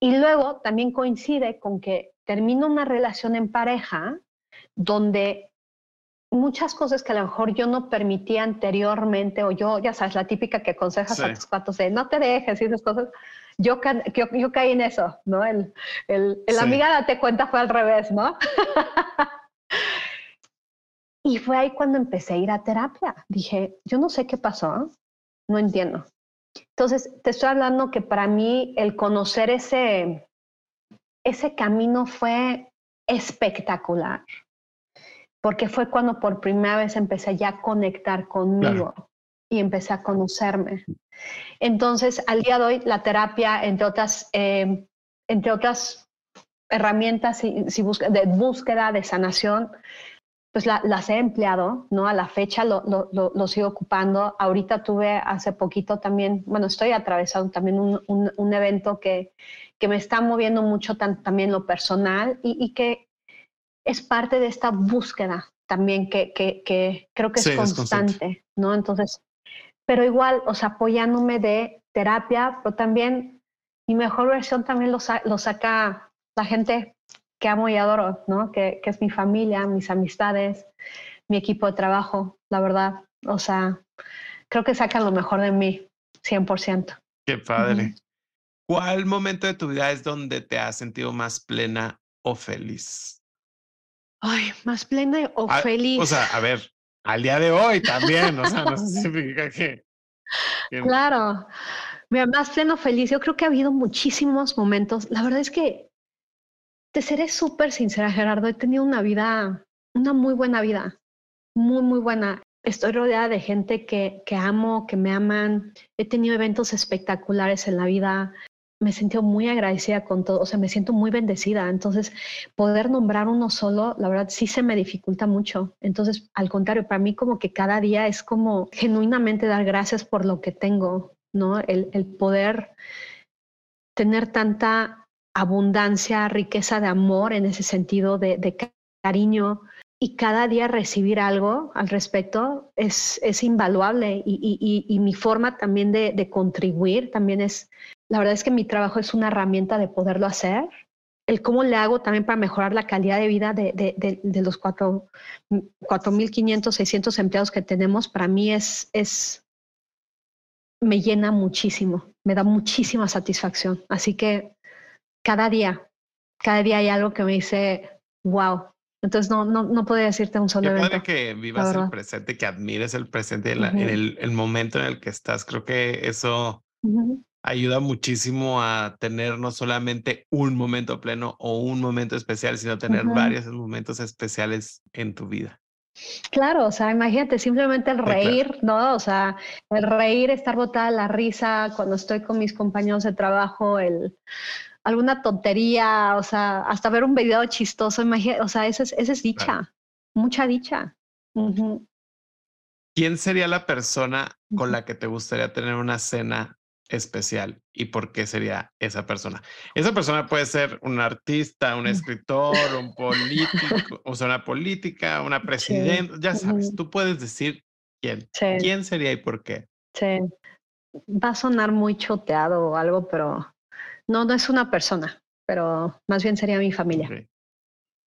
Y 0.00 0.16
luego 0.16 0.60
también 0.62 0.92
coincide 0.92 1.58
con 1.58 1.80
que 1.80 2.12
termino 2.24 2.66
una 2.66 2.84
relación 2.84 3.36
en 3.36 3.50
pareja 3.50 4.18
donde 4.74 5.50
muchas 6.30 6.74
cosas 6.74 7.02
que 7.02 7.12
a 7.12 7.16
lo 7.16 7.22
mejor 7.22 7.54
yo 7.54 7.66
no 7.66 7.88
permitía 7.88 8.42
anteriormente, 8.42 9.42
o 9.44 9.50
yo, 9.50 9.78
ya 9.78 9.94
sabes, 9.94 10.14
la 10.14 10.26
típica 10.26 10.62
que 10.62 10.72
aconsejas 10.72 11.18
a 11.20 11.34
tus 11.34 11.46
cuatos 11.46 11.78
de 11.78 11.90
no 11.90 12.08
te 12.08 12.18
dejes 12.18 12.60
y 12.60 12.64
esas 12.66 12.82
cosas, 12.82 13.08
yo, 13.56 13.80
ca- 13.80 14.04
yo, 14.12 14.26
yo 14.32 14.52
caí 14.52 14.72
en 14.72 14.82
eso, 14.82 15.18
¿no? 15.24 15.44
El, 15.44 15.72
el, 16.06 16.42
el 16.46 16.54
Sí. 16.54 16.60
amiga 16.60 16.90
date 16.90 17.18
cuenta 17.18 17.46
fue 17.46 17.60
al 17.60 17.68
revés, 17.68 18.10
¿no? 18.12 18.36
y 21.24 21.38
fue 21.38 21.56
ahí 21.56 21.70
cuando 21.72 21.98
empecé 21.98 22.34
a 22.34 22.38
ir 22.38 22.50
a 22.50 22.62
terapia. 22.62 23.14
Dije, 23.28 23.76
yo 23.84 23.98
no 23.98 24.08
sé 24.08 24.26
qué 24.26 24.36
pasó, 24.38 24.90
no 25.48 25.58
entiendo. 25.58 26.04
Entonces, 26.76 27.10
te 27.22 27.30
estoy 27.30 27.50
hablando 27.50 27.90
que 27.90 28.00
para 28.00 28.26
mí 28.26 28.74
el 28.76 28.96
conocer 28.96 29.50
ese, 29.50 30.26
ese 31.24 31.54
camino 31.54 32.06
fue 32.06 32.70
espectacular, 33.08 34.24
porque 35.42 35.68
fue 35.68 35.88
cuando 35.90 36.20
por 36.20 36.40
primera 36.40 36.76
vez 36.76 36.96
empecé 36.96 37.36
ya 37.36 37.48
a 37.48 37.60
conectar 37.62 38.28
conmigo 38.28 38.94
y 39.50 39.60
empecé 39.60 39.92
a 39.92 40.02
conocerme. 40.02 40.84
Entonces, 41.60 42.22
al 42.26 42.42
día 42.42 42.58
de 42.58 42.64
hoy, 42.64 42.82
la 42.84 43.02
terapia, 43.02 43.64
entre 43.64 43.86
otras, 43.86 44.28
eh, 44.32 44.86
entre 45.28 45.52
otras 45.52 46.08
herramientas 46.70 47.38
si, 47.38 47.64
si 47.68 47.82
busca- 47.82 48.10
de 48.10 48.24
búsqueda, 48.26 48.92
de 48.92 49.02
sanación, 49.02 49.70
pues 50.52 50.66
la- 50.66 50.80
las 50.84 51.08
he 51.08 51.18
empleado, 51.18 51.86
¿no? 51.90 52.06
A 52.08 52.14
la 52.14 52.28
fecha 52.28 52.64
lo, 52.64 52.82
lo, 52.86 53.08
lo- 53.12 53.32
lo 53.34 53.46
sigo 53.48 53.68
ocupando. 53.68 54.34
Ahorita 54.38 54.82
tuve 54.82 55.16
hace 55.18 55.52
poquito 55.52 55.98
también, 55.98 56.42
bueno, 56.46 56.66
estoy 56.66 56.92
atravesando 56.92 57.50
también 57.50 57.78
un, 57.80 58.02
un- 58.06 58.32
un 58.36 58.52
evento 58.54 58.98
que, 59.00 59.32
que 59.78 59.88
me 59.88 59.96
está 59.96 60.20
moviendo 60.20 60.62
mucho 60.62 60.96
tan- 60.96 61.22
también 61.22 61.52
lo 61.52 61.64
personal 61.66 62.38
y, 62.42 62.56
y 62.60 62.74
que 62.74 63.07
es 63.88 64.02
parte 64.02 64.38
de 64.38 64.46
esta 64.46 64.70
búsqueda 64.70 65.50
también 65.66 66.08
que, 66.10 66.32
que, 66.32 66.62
que 66.64 67.08
creo 67.14 67.32
que 67.32 67.40
Sí, 67.40 67.50
es 67.50 67.56
es 67.58 67.74
constante. 67.74 68.44
¿no? 68.56 68.74
Entonces, 68.74 69.22
pero 69.86 70.04
igual, 70.04 70.42
o 70.46 70.54
sea, 70.54 70.70
apoyándome 70.70 71.38
de 71.38 71.82
terapia, 71.92 72.60
pero 72.62 72.74
también 72.74 73.40
mi 73.88 73.94
mejor 73.94 74.28
versión 74.28 74.64
también 74.64 74.92
lo, 74.92 75.00
sa- 75.00 75.22
lo 75.24 75.38
saca 75.38 76.12
la 76.36 76.44
gente 76.44 76.94
que 77.40 77.48
amo 77.48 77.68
y 77.68 77.76
adoro, 77.76 78.24
¿no? 78.26 78.52
Que, 78.52 78.80
que 78.82 78.90
es 78.90 79.00
mi 79.00 79.10
familia, 79.10 79.66
mis 79.66 79.90
amistades, 79.90 80.66
mi 81.28 81.36
equipo 81.36 81.66
de 81.66 81.72
trabajo, 81.72 82.36
la 82.50 82.60
verdad. 82.60 83.04
O 83.26 83.38
sea, 83.38 83.80
creo 84.48 84.64
que 84.64 84.74
sacan 84.74 85.04
lo 85.04 85.12
mejor 85.12 85.40
de 85.40 85.52
mí, 85.52 85.88
100%. 86.22 86.94
Qué 87.26 87.38
padre. 87.38 87.94
¿Cuál 88.68 89.06
momento 89.06 89.46
de 89.46 89.54
tu 89.54 89.68
vida 89.68 89.90
es 89.90 90.02
donde 90.02 90.40
te 90.42 90.58
has 90.58 90.76
sentido 90.76 91.12
más 91.12 91.40
plena 91.40 91.98
o 92.22 92.34
feliz? 92.34 93.17
Ay, 94.20 94.52
más 94.64 94.84
plena 94.84 95.30
o 95.34 95.46
Ah, 95.48 95.58
feliz. 95.62 96.00
O 96.00 96.06
sea, 96.06 96.24
a 96.34 96.40
ver, 96.40 96.60
al 97.04 97.22
día 97.22 97.38
de 97.38 97.50
hoy 97.50 97.80
también, 97.80 98.38
o 98.38 98.46
sea, 98.46 98.64
no 98.64 98.76
significa 98.76 99.50
que... 99.50 99.84
que- 100.70 100.82
Claro. 100.82 101.46
Mira, 102.10 102.26
más 102.26 102.50
pleno 102.50 102.76
feliz. 102.76 103.10
Yo 103.10 103.20
creo 103.20 103.36
que 103.36 103.44
ha 103.44 103.48
habido 103.48 103.70
muchísimos 103.70 104.56
momentos. 104.56 105.10
La 105.10 105.22
verdad 105.22 105.40
es 105.40 105.50
que 105.50 105.88
te 106.94 107.02
seré 107.02 107.28
súper 107.28 107.70
sincera, 107.70 108.10
Gerardo. 108.10 108.48
He 108.48 108.54
tenido 108.54 108.82
una 108.82 109.02
vida, 109.02 109.64
una 109.94 110.12
muy 110.14 110.34
buena 110.34 110.60
vida. 110.62 110.96
Muy, 111.54 111.82
muy 111.82 111.98
buena. 112.00 112.42
Estoy 112.64 112.92
rodeada 112.92 113.28
de 113.28 113.40
gente 113.40 113.86
que, 113.86 114.22
que 114.26 114.36
amo, 114.36 114.86
que 114.86 114.96
me 114.96 115.12
aman. 115.12 115.74
He 115.98 116.08
tenido 116.08 116.34
eventos 116.34 116.72
espectaculares 116.72 117.68
en 117.68 117.76
la 117.76 117.84
vida. 117.84 118.32
Me 118.80 118.92
siento 118.92 119.22
muy 119.22 119.48
agradecida 119.48 120.04
con 120.04 120.24
todo, 120.24 120.40
o 120.40 120.46
sea, 120.46 120.58
me 120.58 120.68
siento 120.68 120.92
muy 120.92 121.10
bendecida. 121.10 121.68
Entonces, 121.68 122.12
poder 122.54 122.90
nombrar 122.90 123.28
uno 123.28 123.50
solo, 123.50 123.96
la 123.98 124.08
verdad, 124.08 124.28
sí 124.28 124.46
se 124.46 124.62
me 124.62 124.76
dificulta 124.76 125.26
mucho. 125.26 125.74
Entonces, 125.80 126.30
al 126.34 126.48
contrario, 126.48 126.86
para 126.86 126.98
mí 126.98 127.14
como 127.14 127.38
que 127.38 127.52
cada 127.52 127.80
día 127.80 128.06
es 128.06 128.22
como 128.22 128.68
genuinamente 128.72 129.46
dar 129.46 129.64
gracias 129.64 130.04
por 130.04 130.24
lo 130.24 130.40
que 130.40 130.52
tengo, 130.52 131.14
¿no? 131.32 131.58
El, 131.58 132.06
poder 132.18 132.70
tener 133.96 134.28
tanta 134.28 135.06
abundancia, 135.34 136.28
riqueza 136.28 136.80
de 136.80 136.86
amor 136.86 137.32
en 137.32 137.46
ese 137.46 137.62
sentido 137.62 138.18
de, 138.18 138.56
cariño, 139.02 139.62
y 140.00 140.14
cada 140.14 140.46
día 140.46 140.68
recibir 140.68 141.18
algo 141.18 141.72
al 141.74 141.88
respecto 141.88 142.70
es, 142.76 143.18
es 143.24 143.42
invaluable 143.42 144.22
y, 144.24 144.86
y, 144.88 144.98
mi 145.00 145.14
forma 145.14 145.56
también 145.56 145.90
de, 145.90 146.30
contribuir 146.30 147.10
también 147.10 147.40
es, 147.40 147.68
la 148.10 148.18
verdad 148.18 148.34
es 148.34 148.44
que 148.44 148.50
mi 148.50 148.64
trabajo 148.64 148.98
es 148.98 149.14
una 149.14 149.28
herramienta 149.28 149.78
de 149.78 149.88
poderlo 149.88 150.26
hacer. 150.26 150.68
El 151.26 151.42
cómo 151.42 151.62
le 151.62 151.76
hago 151.76 152.00
también 152.00 152.24
para 152.24 152.36
mejorar 152.36 152.72
la 152.72 152.86
calidad 152.86 153.20
de 153.20 153.28
vida 153.28 153.52
de, 153.52 153.72
de, 153.74 154.20
de 154.22 154.42
los 154.42 154.58
4.500, 154.58 156.72
600 156.72 157.18
empleados 157.18 157.50
que 157.50 157.60
tenemos, 157.60 158.08
para 158.08 158.28
mí 158.28 158.50
es, 158.50 158.88
es, 158.94 159.44
me 160.82 161.02
llena 161.02 161.30
muchísimo, 161.30 162.14
me 162.26 162.34
da 162.34 162.44
muchísima 162.44 163.08
satisfacción. 163.08 163.84
Así 163.90 164.14
que 164.14 164.54
cada 165.22 165.50
día, 165.50 165.86
cada 166.42 166.62
día 166.62 166.78
hay 166.78 166.88
algo 166.88 167.12
que 167.12 167.24
me 167.24 167.32
dice, 167.32 168.00
wow, 168.24 168.70
entonces 169.04 169.30
no, 169.30 169.44
no, 169.44 169.64
no 169.64 169.84
podría 169.84 170.06
decirte 170.06 170.40
un 170.40 170.48
solo 170.48 170.70
Qué 170.70 170.80
evento. 170.80 171.02
que 171.02 171.34
vivas 171.34 171.76
el 171.76 171.90
presente, 171.90 172.38
que 172.38 172.46
admires 172.46 172.94
el 172.94 173.06
presente, 173.06 173.52
en, 173.52 173.64
el, 173.64 174.16
el, 174.18 174.30
momento 174.30 174.78
en 174.78 174.86
el 174.86 174.98
que 174.98 175.10
estás. 175.10 175.44
Creo 175.44 175.66
que 175.66 176.08
eso 176.08 176.64
ayuda 177.48 177.80
muchísimo 177.80 178.62
a 178.62 178.96
tener 178.98 179.38
no 179.38 179.50
solamente 179.50 180.26
un 180.30 180.54
momento 180.54 181.00
pleno 181.00 181.36
o 181.38 181.58
un 181.58 181.80
momento 181.80 182.16
especial, 182.16 182.58
sino 182.58 182.78
tener 182.78 183.04
varios 183.06 183.46
momentos 183.46 184.00
especiales 184.00 184.82
en 184.92 185.14
tu 185.14 185.26
vida. 185.26 185.60
Claro, 186.30 186.66
o 186.66 186.72
sea, 186.72 186.92
imagínate 186.92 187.38
simplemente 187.38 187.90
el 187.90 187.98
reír, 187.98 188.58
¿no? 188.62 188.94
O 188.94 189.00
sea, 189.00 189.36
el 189.70 189.82
reír, 189.82 190.30
estar 190.30 190.54
botada 190.54 190.90
la 190.90 191.08
risa 191.08 191.72
cuando 191.74 191.96
estoy 191.96 192.22
con 192.22 192.38
mis 192.38 192.52
compañeros 192.52 193.02
de 193.02 193.12
trabajo, 193.14 193.78
el 193.78 194.16
alguna 194.84 195.22
tontería, 195.22 196.14
o 196.16 196.22
sea, 196.22 196.60
hasta 196.60 196.88
ver 196.88 197.04
un 197.04 197.14
video 197.14 197.44
chistoso, 197.46 198.02
o 198.40 198.48
sea, 198.48 198.66
esa 198.66 198.82
es, 198.82 198.94
esa 198.96 199.12
es 199.12 199.22
dicha, 199.22 199.74
mucha 200.14 200.46
dicha. 200.46 200.96
¿Quién 202.94 203.18
sería 203.18 203.48
la 203.48 203.66
persona 203.66 204.38
con 204.54 204.72
la 204.72 204.84
que 204.84 204.94
te 204.94 205.06
gustaría 205.06 205.52
tener 205.52 205.74
una 205.74 205.98
cena 205.98 206.57
especial 206.88 207.60
y 207.72 207.86
por 207.86 208.12
qué 208.12 208.26
sería 208.26 208.72
esa 208.78 209.06
persona? 209.06 209.42
Esa 209.74 209.92
persona 209.92 210.26
puede 210.26 210.46
ser 210.46 210.78
un 210.82 211.00
artista, 211.00 211.76
un 211.76 211.86
escritor, 211.86 212.56
un 212.78 212.94
político, 212.96 214.00
o 214.04 214.14
sea, 214.14 214.26
una 214.26 214.44
política, 214.44 215.22
una 215.22 215.42
presidenta, 215.42 216.14
ya 216.18 216.34
sabes, 216.34 216.74
tú 216.74 216.90
puedes 216.90 217.20
decir 217.20 217.64
quién. 218.02 218.28
¿Quién 218.58 218.84
sería 218.84 219.12
y 219.12 219.16
por 219.16 219.42
qué? 219.42 219.66
Sí. 219.94 220.18
Va 220.94 221.30
a 221.30 221.34
sonar 221.34 221.72
muy 221.72 221.96
choteado 221.96 222.70
o 222.70 222.76
algo, 222.76 223.08
pero 223.08 223.46
no, 224.08 224.24
no 224.24 224.34
es 224.34 224.48
una 224.48 224.70
persona, 224.70 225.22
pero 225.46 226.00
más 226.08 226.22
bien 226.22 226.36
sería 226.36 226.58
mi 226.58 226.72
familia. 226.72 227.26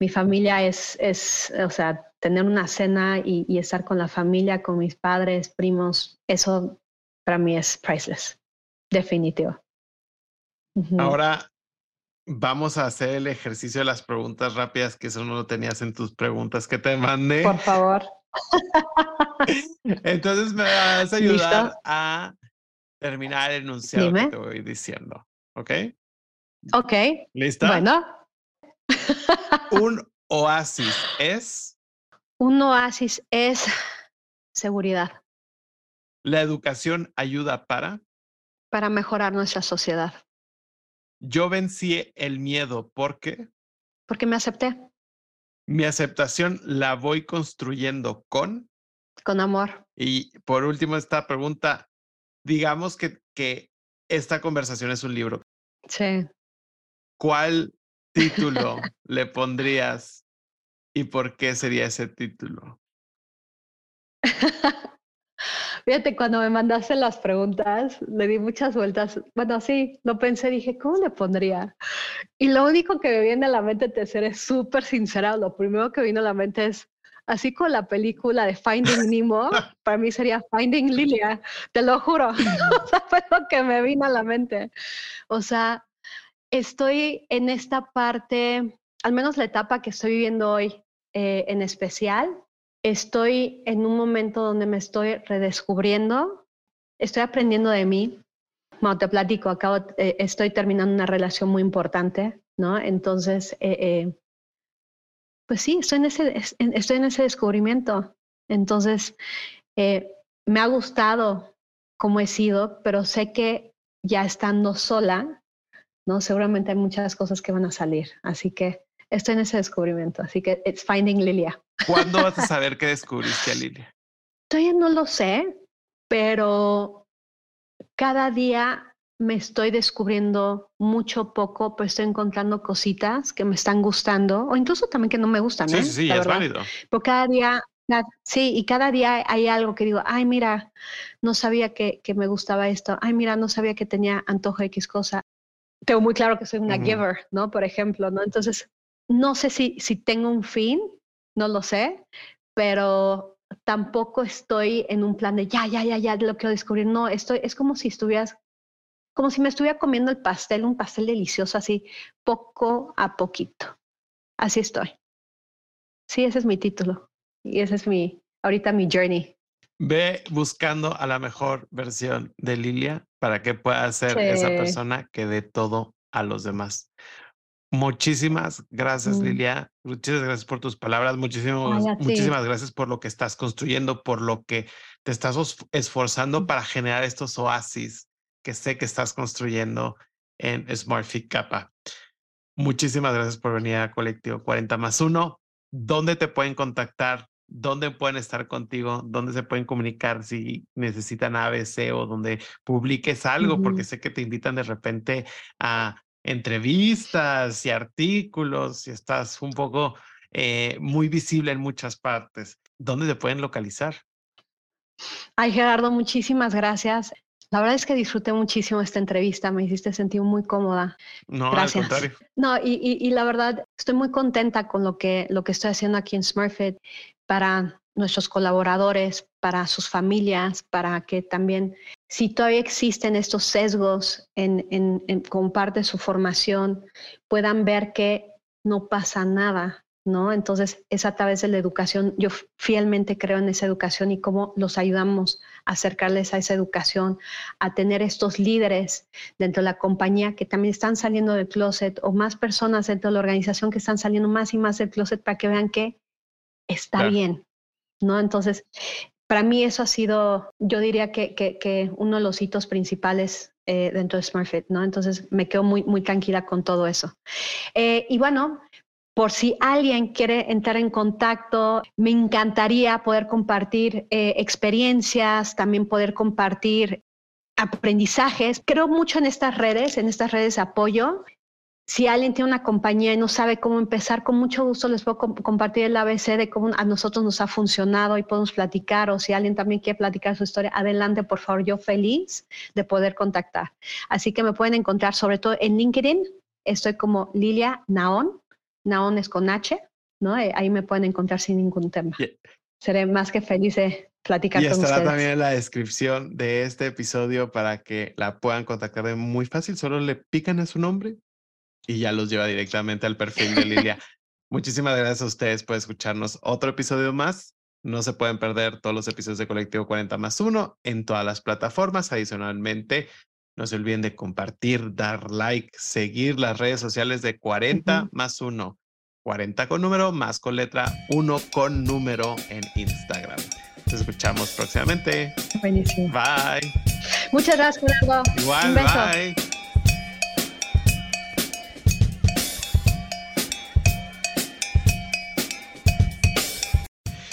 Mi 0.01 0.07
familia 0.07 0.63
es, 0.63 0.97
es, 1.01 1.51
o 1.59 1.69
sea, 1.69 2.09
tener 2.19 2.43
una 2.43 2.67
cena 2.67 3.19
y, 3.19 3.57
estar 3.57 3.83
con 3.83 3.97
la 3.97 4.07
familia, 4.07 4.61
con 4.61 4.77
mis 4.77 4.95
padres, 4.95 5.49
primos, 5.49 6.19
eso 6.29 6.79
para 7.25 7.37
mí 7.37 7.57
es 7.57 7.77
priceless, 7.77 8.38
definitivo. 8.89 9.61
Ahora 10.97 11.51
vamos 12.25 12.77
a 12.77 12.85
hacer 12.85 13.09
el 13.09 13.27
ejercicio 13.27 13.81
de 13.81 13.85
las 13.85 14.01
preguntas 14.03 14.55
rápidas, 14.55 14.95
que 14.95 15.07
eso 15.07 15.25
no 15.25 15.33
lo 15.33 15.45
tenías 15.47 15.81
en 15.81 15.93
tus 15.93 16.13
preguntas 16.13 16.67
que 16.67 16.77
te 16.77 16.95
mandé. 16.95 17.43
Por 17.43 17.57
favor. 17.57 18.03
Entonces 19.83 20.53
me 20.53 20.63
vas 20.63 21.11
a 21.11 21.15
ayudar 21.15 21.73
a 21.83 22.35
terminar 22.99 23.51
el 23.51 23.63
enunciado 23.63 24.13
que 24.13 24.27
te 24.27 24.37
voy 24.37 24.61
diciendo. 24.61 25.25
¿Ok? 25.55 25.71
Ok. 26.73 26.93
¿Lista? 27.33 27.67
Bueno. 27.67 28.05
Un 29.71 30.07
oasis 30.29 30.95
es. 31.17 31.77
Un 32.39 32.61
oasis 32.61 33.25
es 33.31 33.65
seguridad. 34.53 35.23
La 36.23 36.41
educación 36.41 37.11
ayuda 37.15 37.65
para. 37.65 38.01
Para 38.69 38.89
mejorar 38.89 39.33
nuestra 39.33 39.61
sociedad. 39.61 40.13
Yo 41.19 41.49
vencí 41.49 42.11
el 42.15 42.39
miedo 42.39 42.91
porque. 42.93 43.49
Porque 44.07 44.25
me 44.25 44.35
acepté. 44.35 44.79
Mi 45.67 45.83
aceptación 45.83 46.59
la 46.63 46.95
voy 46.95 47.25
construyendo 47.25 48.25
con. 48.29 48.69
Con 49.23 49.39
amor. 49.39 49.85
Y 49.95 50.37
por 50.39 50.63
último, 50.63 50.95
esta 50.95 51.27
pregunta. 51.27 51.89
Digamos 52.43 52.95
que, 52.95 53.19
que 53.35 53.69
esta 54.09 54.41
conversación 54.41 54.91
es 54.91 55.03
un 55.03 55.13
libro. 55.13 55.41
Sí. 55.87 56.27
¿Cuál 57.19 57.73
título 58.13 58.77
le 59.03 59.25
pondrías 59.25 60.25
y 60.95 61.03
por 61.05 61.35
qué 61.37 61.55
sería 61.55 61.85
ese 61.85 62.07
título? 62.07 62.79
Fíjate, 65.89 66.15
cuando 66.15 66.39
me 66.39 66.51
mandaste 66.51 66.93
las 66.93 67.17
preguntas, 67.17 67.97
le 68.07 68.27
di 68.27 68.37
muchas 68.37 68.75
vueltas. 68.75 69.19
Bueno, 69.33 69.59
sí, 69.59 69.99
lo 70.03 70.19
pensé, 70.19 70.51
dije, 70.51 70.77
¿cómo 70.77 70.97
le 70.97 71.09
pondría? 71.09 71.75
Y 72.37 72.49
lo 72.49 72.63
único 72.65 72.99
que 72.99 73.09
me 73.09 73.21
viene 73.21 73.47
a 73.47 73.49
la 73.49 73.63
mente, 73.63 73.89
te 73.89 74.05
seré 74.05 74.35
súper 74.35 74.83
sincera, 74.83 75.35
lo 75.35 75.57
primero 75.57 75.91
que 75.91 76.03
vino 76.03 76.19
a 76.19 76.23
la 76.23 76.35
mente 76.35 76.67
es, 76.67 76.87
así 77.25 77.55
con 77.55 77.71
la 77.71 77.87
película 77.87 78.45
de 78.45 78.53
Finding 78.53 79.09
Nemo, 79.09 79.49
para 79.83 79.97
mí 79.97 80.11
sería 80.11 80.43
Finding 80.55 80.95
Lilia, 80.95 81.41
te 81.71 81.81
lo 81.81 81.99
juro. 82.01 82.29
o 82.83 82.87
sea, 82.87 83.03
fue 83.07 83.23
lo 83.31 83.47
que 83.49 83.63
me 83.63 83.81
vino 83.81 84.05
a 84.05 84.09
la 84.09 84.21
mente. 84.21 84.69
O 85.27 85.41
sea, 85.41 85.87
estoy 86.51 87.25
en 87.29 87.49
esta 87.49 87.89
parte, 87.89 88.77
al 89.01 89.11
menos 89.11 89.37
la 89.37 89.45
etapa 89.45 89.81
que 89.81 89.89
estoy 89.89 90.11
viviendo 90.11 90.51
hoy 90.51 90.83
eh, 91.13 91.45
en 91.47 91.63
especial, 91.63 92.29
estoy 92.83 93.61
en 93.65 93.85
un 93.85 93.97
momento 93.97 94.41
donde 94.41 94.65
me 94.65 94.77
estoy 94.77 95.15
redescubriendo, 95.15 96.47
estoy 96.99 97.23
aprendiendo 97.23 97.69
de 97.69 97.85
mí. 97.85 98.21
Bueno, 98.81 98.97
te 98.97 99.07
platico, 99.07 99.49
acabo, 99.49 99.85
eh, 99.97 100.15
estoy 100.19 100.51
terminando 100.51 100.93
una 100.93 101.05
relación 101.05 101.49
muy 101.49 101.61
importante, 101.61 102.41
¿no? 102.57 102.77
Entonces, 102.77 103.57
eh, 103.59 104.13
pues 105.47 105.61
sí, 105.61 105.77
estoy 105.79 105.97
en 105.97 106.05
ese, 106.05 106.33
estoy 106.59 106.97
en 106.97 107.05
ese 107.05 107.23
descubrimiento. 107.23 108.15
Entonces, 108.47 109.15
me 109.75 110.59
ha 110.59 110.67
gustado 110.67 111.55
cómo 111.97 112.19
he 112.19 112.27
sido, 112.27 112.81
pero 112.83 113.03
sé 113.03 113.33
que 113.33 113.73
ya 114.03 114.23
estando 114.23 114.75
sola, 114.75 115.43
¿no? 116.07 116.21
Seguramente 116.21 116.71
hay 116.71 116.77
muchas 116.77 117.15
cosas 117.15 117.41
que 117.41 117.51
van 117.51 117.65
a 117.65 117.71
salir. 117.71 118.09
Así 118.23 118.51
que 118.51 118.83
estoy 119.09 119.33
en 119.33 119.41
ese 119.41 119.57
descubrimiento. 119.57 120.21
Así 120.21 120.41
que 120.41 120.61
it's 120.65 120.83
finding 120.83 121.23
Lilia. 121.23 121.61
¿Cuándo 121.85 122.21
vas 122.21 122.37
a 122.39 122.41
saber 122.47 122.77
que 122.77 122.87
descubriste 122.87 123.51
a 123.51 123.55
Lilia? 123.55 123.95
Todavía 124.49 124.73
no 124.73 124.89
lo 124.89 125.05
sé, 125.05 125.55
pero 126.07 127.07
cada 127.95 128.31
día 128.31 128.95
me 129.19 129.35
estoy 129.35 129.69
descubriendo 129.69 130.71
mucho 130.79 131.33
poco, 131.33 131.75
pues 131.75 131.91
estoy 131.91 132.05
encontrando 132.05 132.63
cositas 132.63 133.33
que 133.33 133.45
me 133.45 133.55
están 133.55 133.81
gustando 133.81 134.47
o 134.47 134.55
incluso 134.55 134.87
también 134.87 135.09
que 135.09 135.17
no 135.17 135.27
me 135.27 135.39
gustan. 135.39 135.69
Sí, 135.69 135.77
¿eh? 135.77 135.83
sí, 135.83 135.91
sí, 135.91 136.11
es 136.11 136.25
válido. 136.25 136.61
Pero 136.89 137.01
cada 137.01 137.27
día, 137.27 137.63
sí, 138.23 138.53
y 138.55 138.65
cada 138.65 138.91
día 138.91 139.23
hay 139.27 139.47
algo 139.47 139.75
que 139.75 139.83
digo, 139.83 140.01
ay, 140.05 140.25
mira, 140.25 140.71
no 141.21 141.33
sabía 141.33 141.73
que, 141.73 141.99
que 142.01 142.13
me 142.13 142.27
gustaba 142.27 142.69
esto, 142.69 142.97
ay, 143.01 143.13
mira, 143.13 143.35
no 143.35 143.49
sabía 143.49 143.75
que 143.75 143.85
tenía 143.85 144.23
antojo 144.25 144.59
de 144.59 144.67
X 144.67 144.87
cosa 144.87 145.25
tengo 145.85 146.01
muy 146.01 146.13
claro 146.13 146.37
que 146.37 146.45
soy 146.45 146.59
una 146.59 146.77
giver, 146.77 147.27
¿no? 147.31 147.49
Por 147.51 147.63
ejemplo, 147.63 148.11
¿no? 148.11 148.23
Entonces, 148.23 148.69
no 149.09 149.35
sé 149.35 149.49
si, 149.49 149.79
si 149.79 149.95
tengo 149.95 150.29
un 150.29 150.43
fin, 150.43 150.79
no 151.35 151.47
lo 151.47 151.61
sé, 151.61 152.05
pero 152.53 153.37
tampoco 153.63 154.21
estoy 154.21 154.85
en 154.87 155.03
un 155.03 155.17
plan 155.17 155.35
de 155.35 155.47
ya, 155.47 155.67
ya, 155.67 155.83
ya, 155.83 155.97
ya, 155.97 156.15
lo 156.15 156.37
quiero 156.37 156.51
descubrir. 156.51 156.85
No, 156.85 157.07
estoy, 157.07 157.39
es 157.43 157.55
como 157.55 157.75
si 157.75 157.87
estuvieras, 157.87 158.37
como 159.15 159.31
si 159.31 159.41
me 159.41 159.49
estuviera 159.49 159.79
comiendo 159.79 160.11
el 160.11 160.21
pastel, 160.21 160.63
un 160.63 160.77
pastel 160.77 161.07
delicioso, 161.07 161.57
así, 161.57 161.85
poco 162.23 162.93
a 162.95 163.17
poquito. 163.17 163.77
Así 164.37 164.59
estoy. 164.59 164.91
Sí, 166.07 166.23
ese 166.23 166.39
es 166.39 166.45
mi 166.45 166.57
título. 166.57 167.09
Y 167.43 167.61
ese 167.61 167.75
es 167.75 167.87
mi, 167.87 168.21
ahorita 168.43 168.71
mi 168.71 168.87
journey. 168.91 169.35
Ve 169.79 170.23
buscando 170.29 170.95
a 170.95 171.07
la 171.07 171.19
mejor 171.19 171.67
versión 171.71 172.33
de 172.37 172.57
Lilia 172.57 173.07
para 173.19 173.41
que 173.41 173.53
pueda 173.53 173.91
ser 173.91 174.17
esa 174.19 174.49
persona 174.49 175.07
que 175.11 175.25
dé 175.25 175.41
todo 175.41 175.95
a 176.11 176.23
los 176.23 176.43
demás. 176.43 176.91
Muchísimas 177.71 178.65
gracias, 178.71 179.19
mm. 179.19 179.23
Lilia. 179.23 179.71
Muchas 179.83 180.21
gracias 180.21 180.45
por 180.45 180.59
tus 180.59 180.75
palabras. 180.75 181.17
Muchísimas, 181.17 181.83
muchísimas 181.99 182.43
gracias 182.43 182.71
por 182.71 182.87
lo 182.87 182.99
que 182.99 183.07
estás 183.07 183.35
construyendo, 183.35 184.01
por 184.01 184.21
lo 184.21 184.43
que 184.43 184.67
te 185.03 185.11
estás 185.11 185.57
esforzando 185.71 186.41
mm. 186.41 186.47
para 186.47 186.63
generar 186.63 187.03
estos 187.03 187.37
oasis 187.37 188.07
que 188.43 188.53
sé 188.53 188.77
que 188.77 188.85
estás 188.85 189.13
construyendo 189.13 189.95
en 190.39 190.65
SmartFit 190.75 191.29
Kappa. 191.29 191.71
Muchísimas 192.55 193.13
gracias 193.13 193.37
por 193.37 193.53
venir 193.53 193.75
a 193.75 193.91
Colectivo 193.91 194.43
40 194.43 194.77
más 194.77 194.99
1. 194.99 195.39
¿Dónde 195.71 196.15
te 196.15 196.27
pueden 196.27 196.55
contactar? 196.55 197.27
¿Dónde 197.47 197.91
pueden 197.91 198.17
estar 198.17 198.47
contigo? 198.47 199.01
¿Dónde 199.05 199.33
se 199.33 199.43
pueden 199.43 199.65
comunicar 199.65 200.23
si 200.23 200.67
necesitan 200.75 201.35
ABC 201.35 201.93
o 201.93 202.05
donde 202.05 202.41
publiques 202.63 203.25
algo? 203.25 203.61
Porque 203.61 203.83
sé 203.83 203.99
que 203.99 204.09
te 204.09 204.21
invitan 204.21 204.55
de 204.55 204.63
repente 204.63 205.25
a 205.59 206.01
entrevistas 206.29 207.65
y 207.65 207.71
artículos 207.71 208.87
y 208.87 208.91
estás 208.91 209.41
un 209.41 209.51
poco 209.51 209.95
eh, 210.31 210.77
muy 210.79 211.09
visible 211.09 211.51
en 211.51 211.59
muchas 211.59 211.97
partes. 211.97 212.59
¿Dónde 212.77 213.07
te 213.07 213.15
pueden 213.15 213.41
localizar? 213.41 213.95
Ay, 215.35 215.51
Gerardo, 215.51 215.91
muchísimas 215.91 216.53
gracias. 216.53 217.11
La 217.51 217.61
verdad 217.61 217.75
es 217.75 217.85
que 217.87 217.95
disfruté 217.95 218.31
muchísimo 218.31 218.79
esta 218.79 218.99
entrevista, 218.99 219.51
me 219.51 219.63
hiciste 219.63 219.91
sentir 219.91 220.21
muy 220.21 220.43
cómoda. 220.43 220.97
No, 221.27 221.49
Gracias. 221.49 221.77
al 221.77 221.89
contrario. 221.89 222.17
No, 222.35 222.57
y, 222.57 222.97
y, 223.01 223.09
la 223.09 223.23
verdad, 223.23 223.65
estoy 223.75 223.95
muy 223.95 224.11
contenta 224.11 224.67
con 224.67 224.83
lo 224.83 224.99
que, 224.99 225.25
lo 225.31 225.43
que 225.43 225.51
estoy 225.51 225.71
haciendo 225.71 225.97
aquí 225.97 226.15
en 226.15 226.21
SmartFit 226.21 226.77
para 227.25 227.81
nuestros 227.95 228.29
colaboradores, 228.29 229.27
para 229.39 229.65
sus 229.65 229.89
familias, 229.89 230.63
para 230.69 231.01
que 231.01 231.23
también, 231.23 231.75
si 232.09 232.29
todavía 232.33 232.59
existen 232.59 233.15
estos 233.15 233.43
sesgos 233.43 234.29
en, 234.35 234.65
en, 234.71 235.03
en, 235.07 235.21
con 235.21 235.51
parte 235.51 235.81
de 235.81 235.83
su 235.83 235.99
formación, 235.99 236.85
puedan 237.27 237.65
ver 237.65 237.93
que 237.93 238.33
no 238.63 238.87
pasa 238.87 239.25
nada, 239.25 239.85
¿no? 240.05 240.33
Entonces, 240.33 240.83
es 240.89 241.05
a 241.05 241.15
través 241.15 241.41
de 241.41 241.49
la 241.49 241.59
educación. 241.59 242.15
Yo 242.17 242.29
fielmente 242.57 243.17
creo 243.17 243.37
en 243.37 243.47
esa 243.47 243.67
educación 243.67 244.11
y 244.11 244.19
cómo 244.19 244.53
los 244.57 244.79
ayudamos 244.79 245.39
a 245.65 245.73
acercarles 245.73 246.33
a 246.33 246.39
esa 246.39 246.55
educación, 246.55 247.19
a 247.59 247.75
tener 247.75 248.01
estos 248.01 248.39
líderes 248.39 249.07
dentro 249.37 249.61
de 249.61 249.65
la 249.65 249.77
compañía 249.77 250.35
que 250.35 250.45
también 250.45 250.71
están 250.71 250.95
saliendo 250.95 251.33
del 251.33 251.47
closet 251.47 251.99
o 252.01 252.11
más 252.11 252.35
personas 252.35 252.87
dentro 252.87 253.11
de 253.11 253.13
la 253.13 253.19
organización 253.19 253.69
que 253.69 253.77
están 253.77 253.99
saliendo 253.99 254.29
más 254.29 254.55
y 254.55 254.57
más 254.57 254.79
del 254.79 254.89
closet 254.89 255.21
para 255.21 255.37
que 255.37 255.47
vean 255.47 255.69
que 255.69 255.99
está 256.67 257.07
bien, 257.07 257.45
¿no? 258.01 258.19
Entonces, 258.19 258.65
para 259.29 259.43
mí 259.43 259.63
eso 259.63 259.83
ha 259.83 259.85
sido, 259.85 260.55
yo 260.57 260.79
diría 260.79 261.11
que, 261.11 261.35
que, 261.35 261.91
uno 261.97 262.17
de 262.17 262.23
los 262.23 262.41
hitos 262.41 262.65
principales 262.65 263.53
eh, 263.67 263.91
dentro 263.93 264.17
de 264.17 264.23
SmartFit, 264.23 264.65
¿no? 264.69 264.83
Entonces 264.83 265.27
me 265.31 265.47
quedo 265.47 265.61
muy, 265.61 265.83
muy 265.83 266.01
tranquila 266.01 266.47
con 266.47 266.63
todo 266.63 266.87
eso. 266.87 267.13
Eh, 267.75 268.07
y 268.09 268.17
bueno, 268.17 268.59
por 269.13 269.29
si 269.29 269.55
alguien 269.59 270.13
quiere 270.13 270.51
entrar 270.51 270.77
en 270.77 270.89
contacto, 270.89 271.83
me 271.95 272.09
encantaría 272.09 273.03
poder 273.03 273.27
compartir 273.27 274.07
eh, 274.09 274.33
experiencias, 274.37 275.55
también 275.55 275.85
poder 275.87 276.15
compartir 276.15 277.03
aprendizajes. 277.55 278.63
Creo 278.65 278.87
mucho 278.87 279.19
en 279.19 279.27
estas 279.27 279.59
redes, 279.59 279.99
en 279.99 280.07
estas 280.07 280.31
redes 280.31 280.55
de 280.55 280.61
apoyo. 280.63 281.23
Si 281.89 282.05
alguien 282.05 282.35
tiene 282.35 282.49
una 282.49 282.61
compañía 282.61 283.13
y 283.13 283.17
no 283.17 283.27
sabe 283.27 283.57
cómo 283.57 283.79
empezar, 283.79 284.21
con 284.21 284.35
mucho 284.35 284.63
gusto 284.63 284.87
les 284.87 285.01
puedo 285.01 285.17
compartir 285.17 285.85
el 285.85 285.97
ABC 285.97 286.37
de 286.37 286.47
cómo 286.47 286.69
a 286.77 286.85
nosotros 286.85 287.25
nos 287.25 287.41
ha 287.41 287.47
funcionado 287.47 288.19
y 288.19 288.21
podemos 288.21 288.51
platicar. 288.51 289.09
O 289.09 289.17
si 289.17 289.33
alguien 289.33 289.55
también 289.55 289.81
quiere 289.81 289.97
platicar 289.97 290.35
su 290.35 290.43
historia, 290.43 290.71
adelante, 290.71 291.23
por 291.23 291.39
favor. 291.39 291.65
Yo 291.65 291.79
feliz 291.79 292.45
de 292.75 292.83
poder 292.83 293.15
contactar. 293.15 293.73
Así 294.07 294.33
que 294.33 294.43
me 294.43 294.53
pueden 294.53 294.75
encontrar 294.75 295.15
sobre 295.15 295.39
todo 295.39 295.57
en 295.59 295.77
LinkedIn. 295.79 296.27
Estoy 296.63 296.93
como 296.93 297.31
Lilia 297.33 297.83
Naón 297.87 298.39
Naon 298.85 299.17
es 299.17 299.27
con 299.27 299.49
H, 299.49 299.79
¿no? 300.21 300.37
Eh, 300.37 300.51
ahí 300.53 300.69
me 300.69 300.83
pueden 300.83 301.05
encontrar 301.05 301.39
sin 301.39 301.57
ningún 301.57 301.89
tema. 301.89 302.15
Seré 302.79 303.07
más 303.07 303.31
que 303.31 303.41
feliz 303.41 303.77
de 303.77 304.11
platicar 304.21 304.61
con 304.61 304.71
ustedes. 304.73 304.89
Y 304.89 304.93
estará 304.93 305.09
también 305.09 305.31
en 305.31 305.39
la 305.39 305.49
descripción 305.49 306.37
de 306.37 306.61
este 306.61 306.85
episodio 306.85 307.51
para 307.51 307.79
que 307.79 308.13
la 308.15 308.37
puedan 308.37 308.63
contactar 308.63 309.05
de 309.05 309.15
muy 309.15 309.47
fácil. 309.47 309.75
Solo 309.75 309.99
le 309.99 310.15
pican 310.15 310.59
a 310.59 310.67
su 310.67 310.77
nombre 310.77 311.17
y 311.89 311.97
ya 311.97 312.11
los 312.11 312.29
lleva 312.29 312.45
directamente 312.45 313.07
al 313.07 313.17
perfil 313.17 313.55
de 313.55 313.65
Lilia. 313.65 313.97
Muchísimas 314.51 314.95
gracias 314.95 315.23
a 315.23 315.25
ustedes 315.25 315.63
por 315.63 315.75
escucharnos 315.75 316.37
otro 316.43 316.69
episodio 316.69 317.13
más. 317.13 317.55
No 317.83 318.03
se 318.03 318.13
pueden 318.13 318.37
perder 318.37 318.79
todos 318.79 318.95
los 318.95 319.07
episodios 319.07 319.39
de 319.39 319.47
Colectivo 319.47 319.87
40 319.87 320.19
más 320.19 320.39
1 320.39 320.77
en 320.83 321.05
todas 321.05 321.25
las 321.25 321.41
plataformas. 321.41 322.11
Adicionalmente, 322.11 323.07
no 323.57 323.65
se 323.65 323.75
olviden 323.75 324.03
de 324.03 324.15
compartir, 324.15 324.93
dar 324.93 325.31
like, 325.31 325.71
seguir 325.73 326.39
las 326.39 326.59
redes 326.59 326.79
sociales 326.79 327.23
de 327.23 327.39
40 327.39 328.09
más 328.11 328.39
1. 328.39 328.77
40 329.23 329.67
con 329.67 329.81
número, 329.81 330.11
más 330.11 330.39
con 330.39 330.55
letra, 330.55 330.93
1 331.09 331.41
con 331.51 331.83
número 331.83 332.35
en 332.49 332.61
Instagram. 332.75 333.39
Nos 333.87 334.01
escuchamos 334.01 334.51
próximamente. 334.51 335.33
Buenísimo. 335.61 336.13
Bye. 336.13 336.71
Muchas 337.31 337.57
gracias, 337.57 337.91
Igual, 338.37 338.75
bye. 338.75 339.48